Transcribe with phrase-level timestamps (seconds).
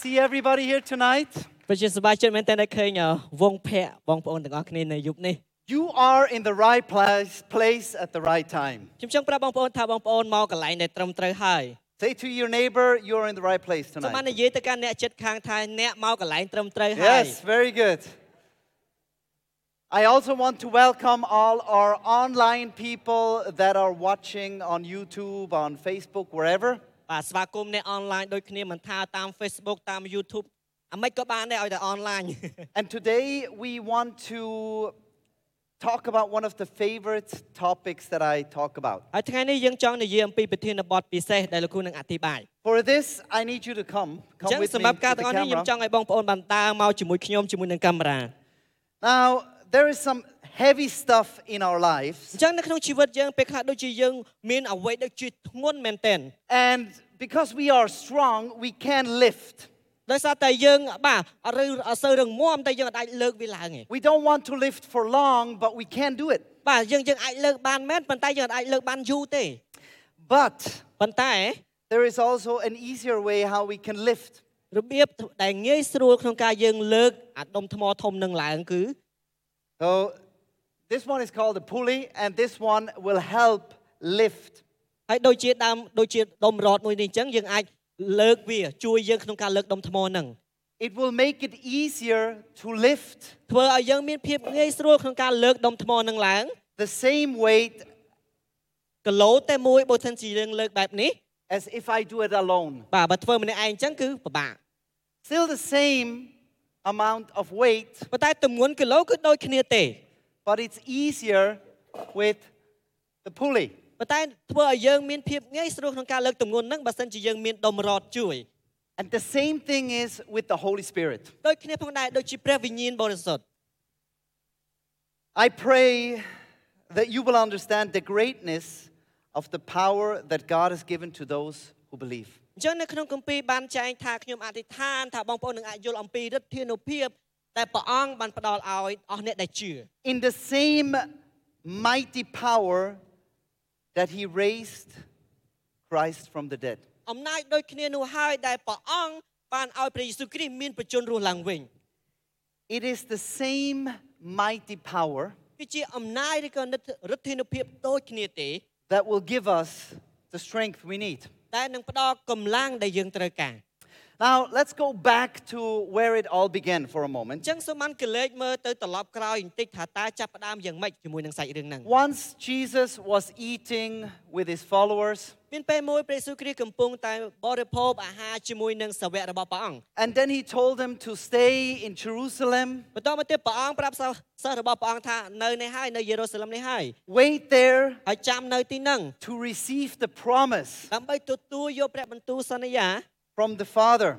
[0.00, 1.32] see everybody here tonight.
[1.68, 3.08] ពិតជាសប្បាយចិត្តមែនទែនដែលឃើញអឺ
[3.42, 5.34] វងភ័ក្របងប្អូនទាំងអស់គ្នានៅយប់នេះ
[5.74, 8.80] You are in the right place, place at the right time.
[9.00, 11.64] ខ្ញុំចង់ប្រាប់បងប្អូនថាបងប្អូនមកកន្លែងដែលត្រឹមត្រូវហើយ
[12.02, 14.30] Say to your neighbor, you're in the right place សូមបាន tonight.
[14.30, 18.00] និយាយទៅកាន់អ្នកជិតខាងថាអ្នកមកកន្លែងត្រឹមត្រូវហើយ Yes, very good.
[20.00, 23.26] I also want to welcome all our online people
[23.60, 26.70] that are watching on YouTube, on Facebook, wherever.
[27.10, 30.46] បាទស្វាគមន៍អ្នកអនឡាញដូចគ្នាមិនថាតាម Facebook តាម YouTube
[30.92, 32.22] អ ាម៉េចក៏បានដែរឲ្យតែអនឡាញ
[32.78, 33.26] And today
[33.62, 34.42] we want to
[35.86, 37.30] talk about one of the favorite
[37.64, 38.98] topics that I talk about.
[39.14, 43.06] ហើយថ្ងៃនេះយើងចង់និយាយអំពីប្រធានបទពិសេសដែលលោកគ្រូនឹងអធិប្បាយ For this,
[43.38, 44.10] I need you to come.
[44.40, 45.68] អញ្ចឹ Come ង with សម្ me រាប់ to ការ the ទាំងអស់នេះខ្ញុំ camera.
[45.68, 48.20] ចង់ឲ្យបងប្អូនបានដើរមកជាមួយខ្ញុំជាមួយនឹងកាមេរ៉ា
[49.10, 49.26] Now,
[49.74, 50.20] there is some
[50.62, 54.14] heavy stuff in our lives, អញ្ចឹងនៅក្នុងជីវិតយើងពេលខ្លះដូចជាយើង
[54.50, 56.20] មានអ្វីដូចជាធ្ងន់មែនទែន
[56.66, 56.82] and
[57.24, 59.56] because we are strong, we can lift.
[60.12, 66.40] ដោយសារតែយើងបាទអត់ឬអត់សូវរឹងមាំតែយើងអាចលើកវាឡើងទេ We don't want to lift for long, but we can do it.
[66.68, 69.44] បាទយើងយើងអាចលើកបានមែនប៉ុន្តែយើងអាចលើកបានយូរទេ
[70.34, 70.58] But
[71.00, 71.32] ប៉ុន្តែ
[71.92, 74.32] there is also an easier way how we can lift.
[74.78, 75.08] របៀប
[75.42, 78.82] ដែលងាយស្រួលក្នុងការយើងលើកអាដុំថ្មធំនឹងឡើងគឺ
[79.82, 79.90] So,
[80.92, 83.62] this one is called a pulley, and this one will help
[84.00, 84.52] lift.
[85.10, 87.64] ហើយដូចជាដើមដូចជាដុំរ៉តមួយនេះអញ្ចឹងយើងអាច
[88.20, 90.26] លើកវាជួយយើងក្នុងការលើកដុំថ្មហ្នឹង
[90.86, 92.22] It will make it easier
[92.60, 93.20] to lift
[93.52, 96.44] ធ្វើឲ្យយើងមានភាពងាយស្រួលក្នុងការលើកដុំថ្មហ្នឹងឡើង
[96.82, 97.76] the same weight
[99.06, 101.10] គីឡូតែមួយបើមិនជាយើងលើកបែបនេះ
[101.56, 102.74] as if I do it alone.
[102.94, 104.54] បាទបើធ្វើម្នាក់ឯងអញ្ចឹងគឺពិបាក
[105.26, 106.08] Still the same
[106.92, 109.84] amount of weight, ប៉ុន្តែទម្ងន់គីឡូគឺដូចគ្នាទេ
[110.46, 111.44] but it's easier
[112.20, 112.38] with
[113.26, 113.68] the pulley.
[114.00, 114.20] ប៉ុន្តែ
[114.52, 118.36] ធ្វើឲ្យយើងមានភាពងាយស្រួលក្នុងការលើកទម្ងន់ហ្នឹងបើសិនជាយើងមានដុំរ៉តជួយ
[118.98, 121.22] And the same thing is with the Holy Spirit.
[121.46, 123.42] ដូចគ្នាផងដែរដូចជាព្រះវិញ្ញាណបរិសុទ្ធ
[125.44, 125.92] I pray
[126.98, 128.66] that you will understand the greatness
[129.38, 131.56] of the power that God has given to those
[131.88, 132.28] who believe.
[132.56, 137.08] អញ្ចឹងនៅក្នុងគម្ពីរបានចែងថាខ្ញុំអធិដ្ឋានថាបងប្អូននឹងអាចយល់អំពីឫទ្ធានុភាព
[137.58, 139.70] ដែលព្រះអង្គបានផ្ដល់ឲ្យអស់អ្នកដែលជឿ
[140.12, 140.90] In the same
[141.88, 142.80] mighty power
[143.96, 144.90] that He raised
[145.90, 146.78] Christ from the dead.
[147.10, 149.14] អំណាចដូចគ្នានោះហើយដែលព្រះអង្គ
[149.54, 151.60] បានឲ្យព្រះយេស៊ូវគ្រីស្ទមានបញ្ជនរស់ឡើងវិញ
[152.76, 153.80] It is the same
[154.42, 155.22] mighty power
[155.58, 156.62] គឺជាអំណាចឬក៏
[157.12, 158.48] ឫទ្ធានុភាពដូចគ្នាទេ
[158.92, 159.70] that will give us
[160.34, 161.20] the strength we need.
[161.56, 163.54] ដែលនឹងផ្ដល់កម្លាំងដែលយើងត្រូវការ
[164.20, 165.60] Now, let's go back to
[165.96, 167.38] where it all began for a អ moment.
[167.42, 173.92] ញ្ចឹងសូមបានកលេចមើលទៅត្រឡប់ក្រោយបន្តិចថាតើចាប់ផ្ដើមយ៉ាងម៉េចជាមួយនឹងសាច់រឿងហ្នឹង Once Jesus was eating
[174.36, 175.20] with his followers,
[175.52, 177.14] មានពេលមួយព្រះយេស៊ូវគ្រីស្ទកំពុងតែ
[177.46, 181.54] បរិភោគអាហារជាមួយនឹងសាវករបស់ព្រះអង្គ and then he told them to stay
[181.86, 186.84] in Jerusalem, បន្តមកទៀតព្រះអង្គប្រាប់សិស្សសិស្សរបស់ព្រះអង្គថានៅនេះហើយនៅយេរូសាឡឹមនេះហើយ
[187.18, 192.88] wait there ហើយចាំនៅទីហ្នឹង to receive the promise ដើម្បីទទួលយកព្រះបន្ទូលសន្យា
[193.36, 194.12] from the Father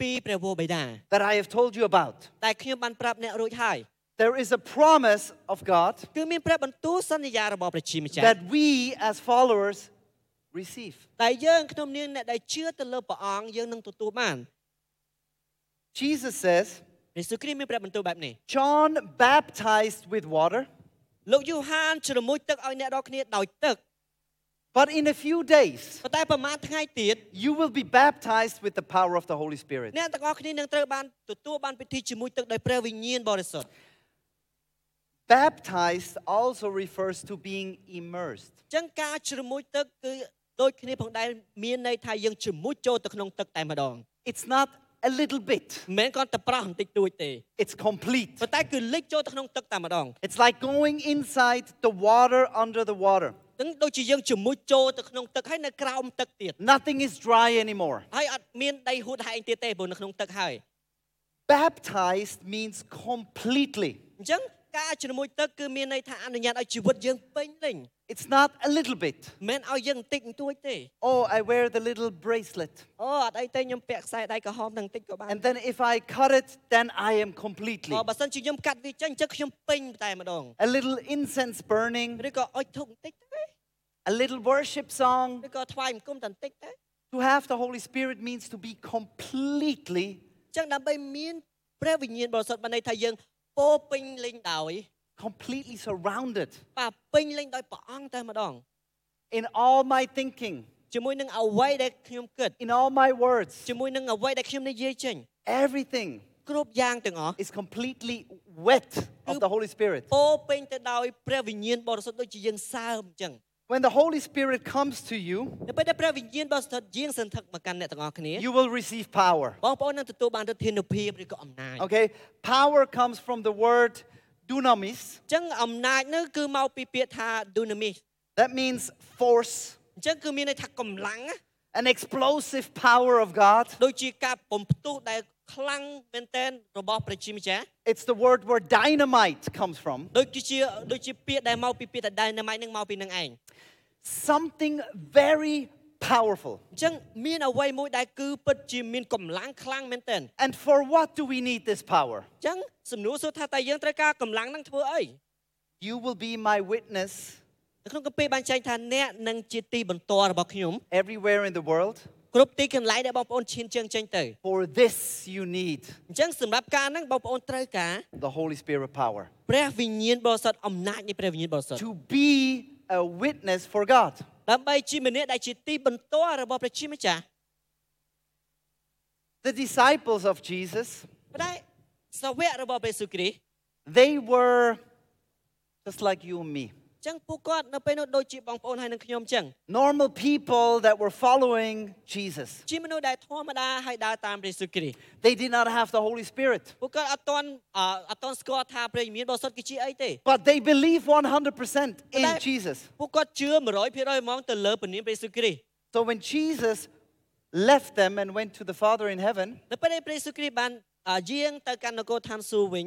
[0.00, 2.16] ពីព្រះវរបិតា that I have told you about.
[2.44, 3.78] តែខ្ញុំបានប្រាប់អ្នករួចហើយ
[4.22, 8.66] There is a promise of God គឺមានព្រះបន្ទូលសន្យារបស់ព្រះជាម្ចាស់ that we
[9.08, 9.78] as followers
[10.60, 10.96] receive.
[11.22, 14.36] តែយើងក្នុងនាមអ្នកដែលជឿទៅលើព្រះអង្គយើងនឹងទទួលបាន
[16.00, 16.66] Jesus says,
[17.14, 18.90] ព្រះយេស៊ូវគ្រីស្ទមានព្រះបន្ទូលបែបនេះ John
[19.26, 20.62] baptized with water,
[21.32, 23.76] លោកយូហានជ្រមុជទឹកឲ្យអ្នករាល់គ្នាដោយទឹក
[24.78, 29.36] but in a few days ប៉ុន្តែប្រហែលថ្ងៃទៀត you will be baptized with the power of the
[29.42, 29.90] Holy Spirit.
[29.98, 33.68] អ្នកទាំងអស់គ្នានឹងត្រូវបានទទួលបានពិធីជាមួយទឹកដោយព្រះវិញ្ញាណបរិសុទ្ធ
[35.38, 37.70] Baptized also refers to being
[38.00, 38.54] immersed.
[38.60, 40.12] អញ្ចឹងការជ្រមុជទឹកគឺ
[40.60, 41.28] ដូចគ្នាផងដែរ
[41.64, 43.94] មានន័យថាយើងជ្រមុជចូលទៅក្នុងទឹកតែម្ដង
[44.30, 44.68] It's not
[45.08, 47.30] a little bit, មិនមែនគ្រាន់តែប្រោះបន្តិចតួចទេ
[47.62, 48.30] it's complete.
[48.42, 53.30] ប៉ុន្តែគឺលិចចូលទៅក្នុងទឹកតែម្ដង It's like going inside the water under the water.
[53.63, 57.97] ទាំងដូចជាយើងជ្រមុជចូលទៅក្នុងទឹកហើយនៅក្រោមទឹកទៀត Nothing is dry anymore.
[58.17, 60.53] ហើយអត់មានដីហួតហែងទៀតទេព្រោះនៅក្នុងទឹកហើយ
[61.53, 62.77] Baptized means
[63.07, 63.91] completely.
[64.19, 64.41] អញ្ចឹង
[64.77, 67.77] ការជ្រមុជទឹកគឺមានន័យថាអនុញ្ញាតឲ្យជីវិតយើងពេញលេញ
[68.13, 69.17] It's not a little bit.
[69.25, 70.75] មិនមែនឲ្យយើងបន្តិចបន្តួចទេ
[71.09, 72.73] Oh, I wear the little bracelet.
[73.01, 77.93] អូអត់អីទេខ្ញុំពាក់ខ្សែដៃក្រហមនឹងបន្តិចក៏បាន And then if I cut it, then I am completely.
[77.95, 83.52] អូបើសិនជាខ្ញុំកាត់វាចេញអញ្ចឹងខ្ញុំពេញតែម្ដង A little incense burning, ឬក៏អុជធុកបន្តិចទៅ
[84.10, 85.28] a little worship song.
[85.48, 86.70] ឬក៏ថ្វាយបង្គំតែបន្តិចទៅ
[87.14, 90.08] To have the Holy Spirit means to be completely
[90.48, 91.34] អញ្ចឹងដើម្បីមាន
[91.82, 93.14] ព្រះវិញ្ញាណបរិសុទ្ធបានន័យថាយើង
[93.58, 94.72] ពោរពេញលេញដោយ
[95.24, 98.52] completely surrounded បាទពេញលេញដោយព្រះអង្គតែម្ដង
[99.38, 100.56] in all my thinking,
[100.94, 105.16] ជាមួយនឹងអ្វីដែលខ្ញុំគិត in all my words, ជាមួយនឹងអ្វីដែលខ្ញុំនិយាយចេញ
[105.64, 106.10] everything
[106.50, 108.18] គ្រប់យ៉ាងទាំងអស់ is completely
[108.68, 108.92] wet
[109.30, 110.02] of the Holy Spirit.
[110.16, 113.32] ពោរពេញទៅដោយព្រះវិញ្ញាណបរិសុទ្ធដូចជាយើងសើមអញ្ចឹង
[113.72, 115.38] When the Holy Spirit comes to you,
[115.68, 119.48] នៅពេលដែលព្រះវិញ្ញាណបរិសុទ្ធយាងសន្ធឹកមកកាន់អ្នកទាំងអស់គ្នា you will receive power.
[119.66, 122.04] បងប្អូននឹងទទួលបានឫទ្ធានុភាពឬក៏អំណាច Okay?
[122.54, 123.94] Power comes from the word
[124.50, 125.00] dunamis.
[125.20, 127.96] អញ្ចឹងអំណាចនោះគឺមកពីពាក្យថា dunamis
[128.40, 128.82] That means
[129.20, 129.54] force,
[129.96, 131.36] អញ្ចឹងគឺមានន័យថាកម្លាំងណា
[131.80, 133.64] an explosive power of God.
[133.84, 135.20] ដូចជាការបំផ្ទុះដែល
[135.54, 135.82] ខ្លាំង
[136.14, 139.98] មែនទែនរបស់ព្រះជាម្ចាស់ It's the word where dynamite comes from.
[140.18, 140.58] ដូចជា
[140.92, 143.28] ដូចជាពាក្យដែលមកពីពាក្យថា dynamite នឹងមកពីនឹងឯង
[144.28, 144.74] Something
[145.20, 145.56] very
[146.12, 146.54] powerful.
[146.72, 146.92] អញ្ចឹង
[147.26, 152.18] មានអ្វីមួយដែលគឺពិតជាមានកម្លាំងខ្លាំងមែនទែន And for what do we need this power?
[152.26, 152.58] អញ្ចឹង
[152.92, 155.02] សំណួរសួរថាតើយើងត្រូវការកម្លាំងនឹងធ្វើអី
[155.88, 157.12] You will be my witness
[157.84, 161.96] នៅក្នុងកាពីបានចែងថាអ្នកនឹងជាទីបន្ទាល់របស់ខ្ញុំ everywhere in the world.
[162.34, 164.96] គ្រប់ទីកន្លែងដែលបងប្អូនឈានជើងចេញទៅ For this,
[165.34, 167.92] you need អញ្ចឹងសម្រាប់ការហ្នឹងបងប្អូនត្រូវការ
[168.26, 172.30] the Holy Spirit power ព្រះវិញ្ញាណបរិសុទ្ធអំណាចនៃព្រះវិញ្ញាណបរិសុទ្ធ to be
[173.00, 174.12] a witness for God.
[174.50, 177.20] ដើម្បីជាម្នាក់ដែលជាទីបន្ទាល់របស់ព្រះជាម្ចាស់
[179.48, 180.88] The disciples of Jesus,
[181.32, 181.52] ប៉ុន្តែ
[182.22, 183.36] សាវករបស់ព្រះយេស៊ូវគ្រីស្ទ
[183.98, 184.62] they were
[185.86, 186.66] just like you and me.
[187.02, 189.44] អញ្ចឹងពួកគាត់នៅពេលនោះដូចជាបងប្អូនហើយនឹងខ្ញុំអញ្ចឹង
[189.80, 191.76] Normal people that were following
[192.14, 192.48] Jesus.
[192.70, 197.48] ជាមនុស្សដែលធម្មតាហើយដើរតាមព្រះយេស៊ូវគ្រីស្ទ They did not have the Holy Spirit, ពួកគាត់អត់ទាន់
[197.78, 202.76] អឺអត់ទាន់ស្គាល់ថាព្រះវិញ្ញាណបរិសុទ្ធគឺជាអីទេ but they believe 100% in But I- Jesus.
[203.00, 205.58] ពួកគាត់ជឿ100%ហ្មងទៅលើព្រះនាមព្រះយេស៊ូវគ្រីស្ទ
[205.94, 206.78] So when Jesus
[207.70, 210.70] left them and went to the Father in heaven, នៅពេលដែលព្រះយេស៊ូវគ្រីស្ទបាន
[211.10, 212.86] អឺយាងទៅកាន់នគរឋានសួគ៌វិញ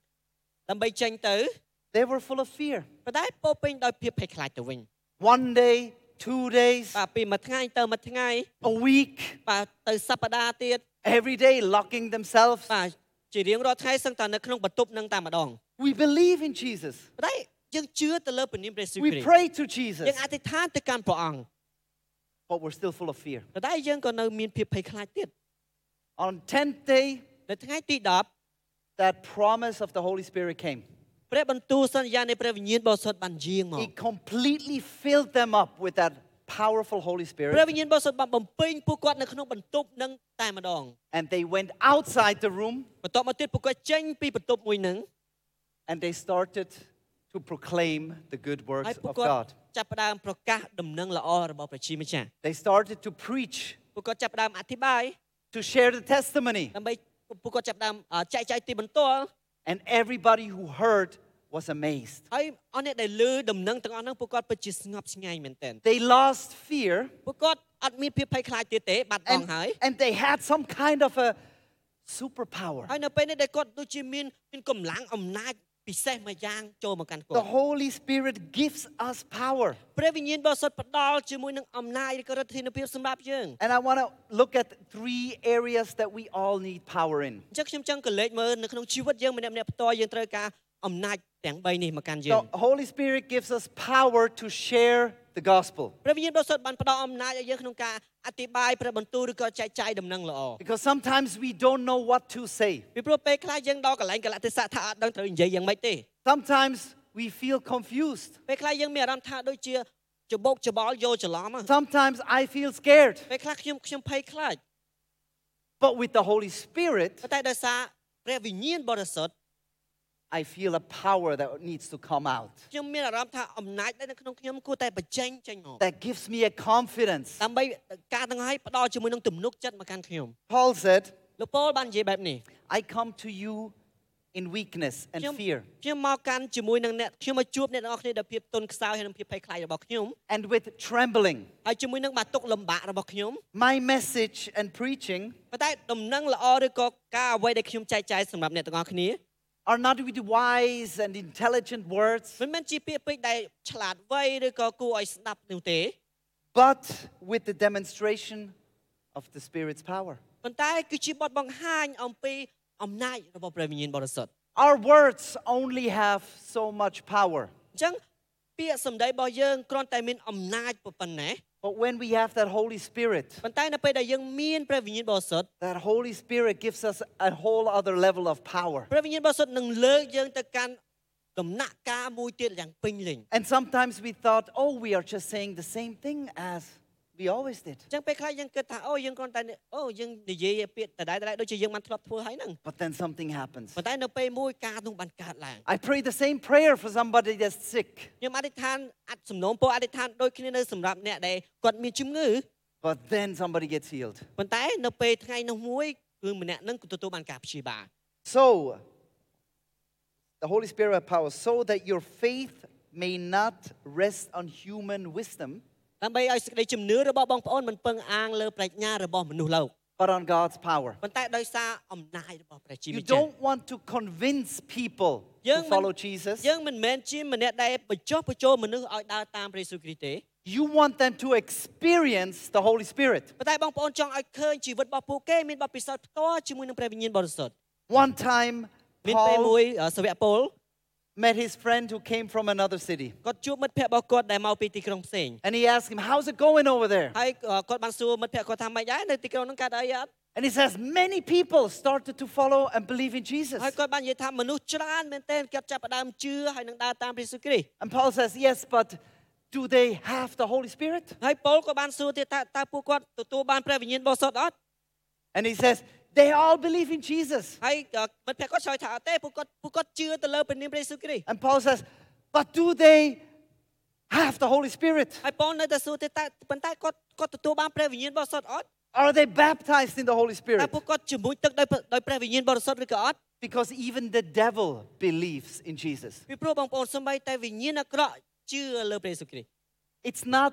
[0.70, 1.36] ដើម្បីចេញទៅ
[1.96, 2.78] They were full of fear.
[3.06, 4.78] ប៉ុន្តែពោរពេញដោយភាពភ័យខ្លាចទៅវិញ
[5.34, 5.76] One day,
[6.26, 8.28] two days, បាទពីមួយថ្ងៃទៅមួយថ្ងៃ
[8.70, 9.14] a week,
[9.48, 10.78] បាទទៅសប្តាហ៍ទៀត
[11.18, 12.62] every day locking themselves.
[12.74, 12.88] បាទ
[13.34, 15.48] ជារៀងរាល់ថ្ងៃសឹងតែនៅក្នុងបន្ទប់ហ្នឹងតែម្ដង
[15.86, 16.94] We believe in Jesus.
[17.18, 17.34] ប៉ុន្តែ
[17.74, 21.40] យើងជឿទៅលើព្រះនាមព្រះយេស៊ូវ We គ្រីស្ទ pray to Jesus, យើងអធិដ្ឋានទៅកាន់ព្រះអង្គ
[22.50, 23.40] but we're still full of fear.
[23.54, 25.28] ប៉ុន្តែយើងក៏នៅមានភាពភ័យខ្លាចទៀត
[26.26, 27.06] On 10th day,
[27.50, 27.96] នៅថ្ងៃទី
[29.02, 30.80] that promise of the Holy Spirit came.
[30.86, 36.12] 10ព្រះបន្ទូលសន្យានៃព្រះវិញ្ញាណបរិសុទ្ធបានយាងមក He completely filled them up with that
[36.60, 37.68] powerful Holy ព្រះ Spirit.
[37.70, 40.10] វិញ្ញាណបរិសុទ្ធបានបំពេញពួកគាត់នៅក្នុងបន្ទប់នឹង
[40.40, 40.82] តែម្ដង
[41.16, 44.96] And they went outside the room បន្ទាប់មកទៀតពួកគាត់ចេញពីបន្ទប់មួយហ្នឹង
[45.90, 46.68] and they started
[47.32, 48.00] to proclaim
[48.32, 49.46] the good ហើយ works ពួក of គាត់ God.
[49.76, 53.56] ចាប់ផ្ដើមប្រកាសដំណឹងល្អរបស់ព្រះជាម្ចាស់ They started to preach,
[53.94, 55.02] ពួកគាត់ចាប់ផ្ដើមអធិប្បាយ
[55.56, 56.64] to share the testimony.
[56.78, 56.94] ដើម្បី
[57.42, 59.20] ពួកគាត់ចាប់ផ្ដើមអឺចែកចាយទីបន្ទាល់
[59.70, 61.10] And everybody who heard
[61.56, 62.20] was amazed.
[62.34, 62.44] ហើយ
[62.74, 66.94] អស់អ្នកដែលឮដំណឹងទាំងអស់ហ្នឹងពួកគាត់ពិតជាស្ងប់ស្ងាយមែនទែន They lost fear
[67.26, 71.28] ពួកគាត់អត់មានភាពភ័យខ្លាចទៀតទេបាត់បង់ and, ហើយ and they had some kind of a
[72.18, 72.82] superpower.
[72.90, 75.54] ហើយនៅពេលនេះដែលគាត់ដូចជាមានមានកម្លាំងអំណាច
[75.92, 79.68] ពិសេសមួយយ៉ាងចូលមកកាន់គា The ត់ Holy Spirit gives us power.
[79.98, 84.06] ព្រះវិញ្ញាណបរិសុទ្ធផ្ដល់ជាមួយនឹងអំណាចឬក៏រដ្ឋាភិបាលសម្រាប់យើង And I want to
[84.40, 87.34] look at three areas that we all need power in.
[87.50, 90.48] អញ្ចឹងខ្ញុំចង់កលេចមើលនៅក្នុងជីវិតយើងម្នាក់ម្នាក់ផ្ទាល់យើងត្រូវការ
[90.86, 95.02] អំណាចទាំង3នេះមកកាន់យើង The Holy Spirit gives us power to share
[95.38, 95.86] the gospel.
[96.06, 97.94] ព្រះវិញ្ញាណបរិសុទ្ធបានផ្ដល់អំណាចឲ្យយើងក្នុងការ
[98.26, 102.72] អធិប្បាយព្រះបន្ទូលឬក៏ចែកចាយដំណឹងល្អ Because sometimes we don't know what to say.
[102.96, 105.94] ពីព្រោះពេលខ្លះយើងដល់កន្លែងកលៈទេសៈថាអត់ដឹងត្រូវនិយាយយ៉ាងម៉េចទេ
[106.30, 106.78] Sometimes
[107.18, 108.30] we feel confused.
[108.48, 109.76] ពេលខ្លះយើងមានអារម្មណ៍ថាដូចជា
[110.34, 113.16] ច្បោកច្បល់យកច្រឡំហ៎ Sometimes I feel scared.
[113.32, 114.54] ពេលខ្លះខ្ញុំខ្ញុំភ័យខ្លាច
[115.84, 117.78] But with the Holy Spirit, ប៉ុន្តែដោយសារ
[118.26, 119.32] ព្រះវិញ្ញាណបរិសុទ្ធ
[120.38, 122.52] I feel a power that needs to come out.
[122.72, 127.28] ខ្ញុំមានអារម្មណ៍ថាអំណាចដែលនៅក្នុងខ្ញុំគួរតែបញ្ចេញចេញមក That gives me a confidence.
[127.44, 127.64] ដើម្បី
[128.14, 131.02] ការទាំងហើយផ្ដល់ជាមួយនឹងទំនុកចិត្តមកកាន់ខ្ញុំ Paul said,
[131.40, 132.36] លោកប៉ូលបាននិយាយបែបនេះ
[132.76, 133.54] I come to you
[134.38, 141.38] in weakness and ខ្ញុំ fear ខ្ញុំមកកាន់ជាមួយនឹងអ្នកខ្ញុំមកជួបអ្នកទាំងអស់គ្នាដោយភាពទន់ខ្សោយហើយនិងភាពភ័យខ្លាចរបស់ខ្ញុំ and with trembling.
[141.66, 143.32] ហើយជាមួយនឹងបាតុកលំបាករបស់ខ្ញុំ
[143.66, 145.22] My message and preaching
[145.52, 146.86] ប៉ុន្តែដំណឹងល្អឬក៏
[147.16, 149.08] ការអ្វីដែលខ្ញុំចែកចាយសម្រាប់អ្នកទាំងអស់គ្នា
[149.70, 153.38] are not with wise and intelligent words, មិនមែនជាពាក្យពេចន៍ដែល
[153.70, 155.80] ឆ្លាតវៃឬក៏គួរឲ្យស្ដាប់នោះទេ
[156.64, 156.82] but
[157.32, 158.38] with the demonstration
[159.18, 160.14] of the Spirit's power.
[160.44, 162.34] ប៉ុន្តែគឺជាបទបង្ហាញអំពី
[162.82, 164.30] អំណាចរបស់ព្រះវិញ្ញាណបរិសុទ្ធ
[164.64, 165.24] Our words
[165.58, 166.22] only have
[166.54, 167.42] so much power.
[167.72, 167.94] អញ្ចឹង
[168.61, 171.35] ពាក្យសម្ដីរបស់យើងគ្រាន់តែមានអំណាចប៉ុណ្ណេះ
[171.67, 177.65] But when we have that Holy Spirit, ប៉ុន្តែនៅពេលដែលយើងមានព្រះវិញ្ញាណបរិសុទ្ធ that Holy Spirit gives us a whole
[177.79, 178.81] other level of power.
[178.93, 180.73] ព្រះវិញ្ញាណបរិសុទ្ធនឹងលើកយើងទៅកាន់
[181.39, 186.19] ដំណាក់កាលមួយទៀតយ៉ាងពេញលេញ And sometimes we thought, oh, we are just saying the same thing
[186.53, 186.61] as
[187.18, 187.78] we always did.
[187.86, 189.42] អញ្ចឹងពេលខ្លះយើងគិតថាអូយើងគ្រាន់តែ
[189.76, 193.68] អូយើងនិយាយពាក្យដដែលៗដូចជាយើងបានធ្លាប់ធ្វើហើយហ្នឹង But then something happens.
[193.76, 198.78] ប៉ុន្តែនៅពេលមួយការនោះបានកើតឡើង I pray the same prayer for somebody that's sick, ខ្ញុំអធិដ្ឋាន
[199.10, 202.28] អត្តសំណូមពរអធិដ្ឋានដូចគ្នានៅសម្រាប់អ្នកដែលគាត់មានជំងឺ
[202.86, 204.16] but then somebody gets healed.
[204.38, 205.86] ប៉ុន្តែនៅពេលថ្ងៃនោះមួយ
[206.22, 207.84] គឺម្នាក់នឹងក៏ទទួលបានការព្យាបាល
[208.36, 208.44] So,
[210.44, 212.56] the Holy Spirit have power so that your faith
[213.02, 215.50] may not rest on human wisdom,
[216.03, 219.67] ដើម្បីឲ្យសេចក្តីជំនឿរបស់បងប្អូនមិនពឹងអាងលើប្រាជ្ញារបស់មនុស្សលោក
[220.01, 220.91] but on God's power.
[221.03, 226.35] ប៉ុន្តែដោយសារអំណាចរបស់ព្រះជា You ម្ចាស់ don't want to convince people to យើងមិន- follow Jesus.
[226.49, 230.13] យើងមិនមែនជាម្នាក់ដែលបញ្ចុះបញ្ចូលមនុស្សឲ្យដើរតាមព្រះយេស៊ូវគ្រីស្ទទេ
[230.55, 233.23] You want them to experience the Holy Spirit.
[233.39, 237.53] ប៉ុន្តែបងប្អូនចង់ឲ្យឃើញជីវិតរបស់ពួកគេមានបទពិសោធន៍ផ្ទាល់ជាមួយនឹងព្រះវិញ្ញាណបរិសុទ្ធ
[238.03, 238.55] One time,
[239.07, 240.39] មានពេលមួ Paul យអឺសាវកពល
[241.24, 243.08] met his friend who came from another city.
[243.26, 247.08] គាត់ជួបមិត្តភក្តិរបស់គាត់ដែលមកពីទីក្រុងផ្សេង And he asked him, How's it going over there?
[247.20, 250.70] ហើយអឺគាត់បានសួរមិត្តភក្តិគាត់ថាម៉េចដែរនៅទីក្រុងហ្នឹងកើតអីអត់ And he says,
[251.00, 253.58] Many people started to follow and believe in Jesus.
[253.64, 258.88] ហើយគាត់បាននិយាយថាមនុស្សច្រើនមែនទែនគាត់ចាប់ផ្ដើមជឿហើយនឹងដើរតាមព្រះយេស៊ូវគ្រីស្ទ And Paul says, Yes, but
[259.56, 261.04] do they have the Holy Spirit?
[261.26, 264.54] ហើយប៉ុលក៏បានសួរទៀតថាតើពួកគាត់ទទួលបានព្រះវិញ្ញាណបរិសុទ្ធអត់
[265.36, 265.76] And he says,
[266.18, 267.44] They all believe in Jesus.
[267.66, 271.78] ហើយអឺមិត្តភក្តិគាត់ឆ្លើយថាអត់ទេពួកគាត់ពួកគាត់ជឿទៅលើព្រះនាមព្រះយេស៊ូវគ្រីស្ទ And Paul says,
[272.36, 273.00] But do they
[274.18, 275.08] have the Holy Spirit?
[275.26, 278.66] ហើយប៉ុលនៅតែសួរទៀតតើប៉ុន្តែគាត់គាត់ទទួលបានព្រះវិញ្ញាណបរិសុទ្ធអត់
[279.02, 280.60] Are they baptized in the Holy តើ Spirit?
[280.76, 284.68] ពួកគាត់ជាមួយទឹកដោយដោយព្រះវិញ្ញាណបរិសុទ្ធឬក៏អត់ Because even the devil
[285.06, 286.12] believes in Jesus.
[286.30, 288.14] ពីព្រោះបងប្អូនសំបីតែវិញ្ញាណអាក្រក់
[288.52, 289.48] ជឿលើព្រះយេស៊ូវគ្រីស្ទ
[290.08, 290.52] It's not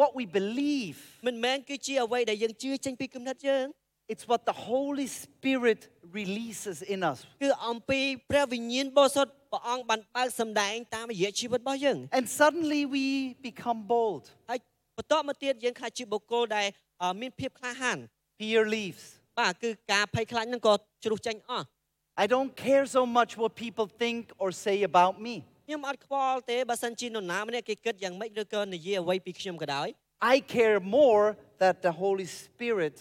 [0.00, 3.66] what we believe, មិនមែនគឺជាអ្វីដែលយើងជឿចេញពីគំនិតយើង
[4.12, 5.80] it's what the Holy Spirit
[6.18, 7.18] releases in us.
[7.42, 8.00] គឺអំពី
[8.30, 13.04] ព្រះវិញ្ញាណបរិសុទ្ធព្រះអង្គបានបើកសម្ដែងតាមរយៈជីវិតរបស់យើង And suddenly we
[13.48, 14.24] become bold.
[14.50, 14.58] ហើយ
[14.96, 16.66] បន្តមកទៀតយើងខ្លះជាបុគ្គលដែល
[17.02, 17.98] អឺមានភាពក្លាហាន
[18.38, 19.04] Fear leaves.
[19.40, 20.74] បាទគឺការភ័យខ្លាចហ្នឹងក៏
[21.04, 21.66] ជ្រុះចេញអស់
[22.24, 25.34] I don't care so much what people think or say about me.
[25.66, 29.88] ខ្ញុំអត់ខ្វល់ទេបើសិនជានរណាម្នាក់គេគិតយ៉ាងម៉េចឬក៏និយាយអ្វីពីខ្ញុំក៏ដោយ
[30.34, 31.24] I care more
[31.62, 32.96] that the Holy Spirit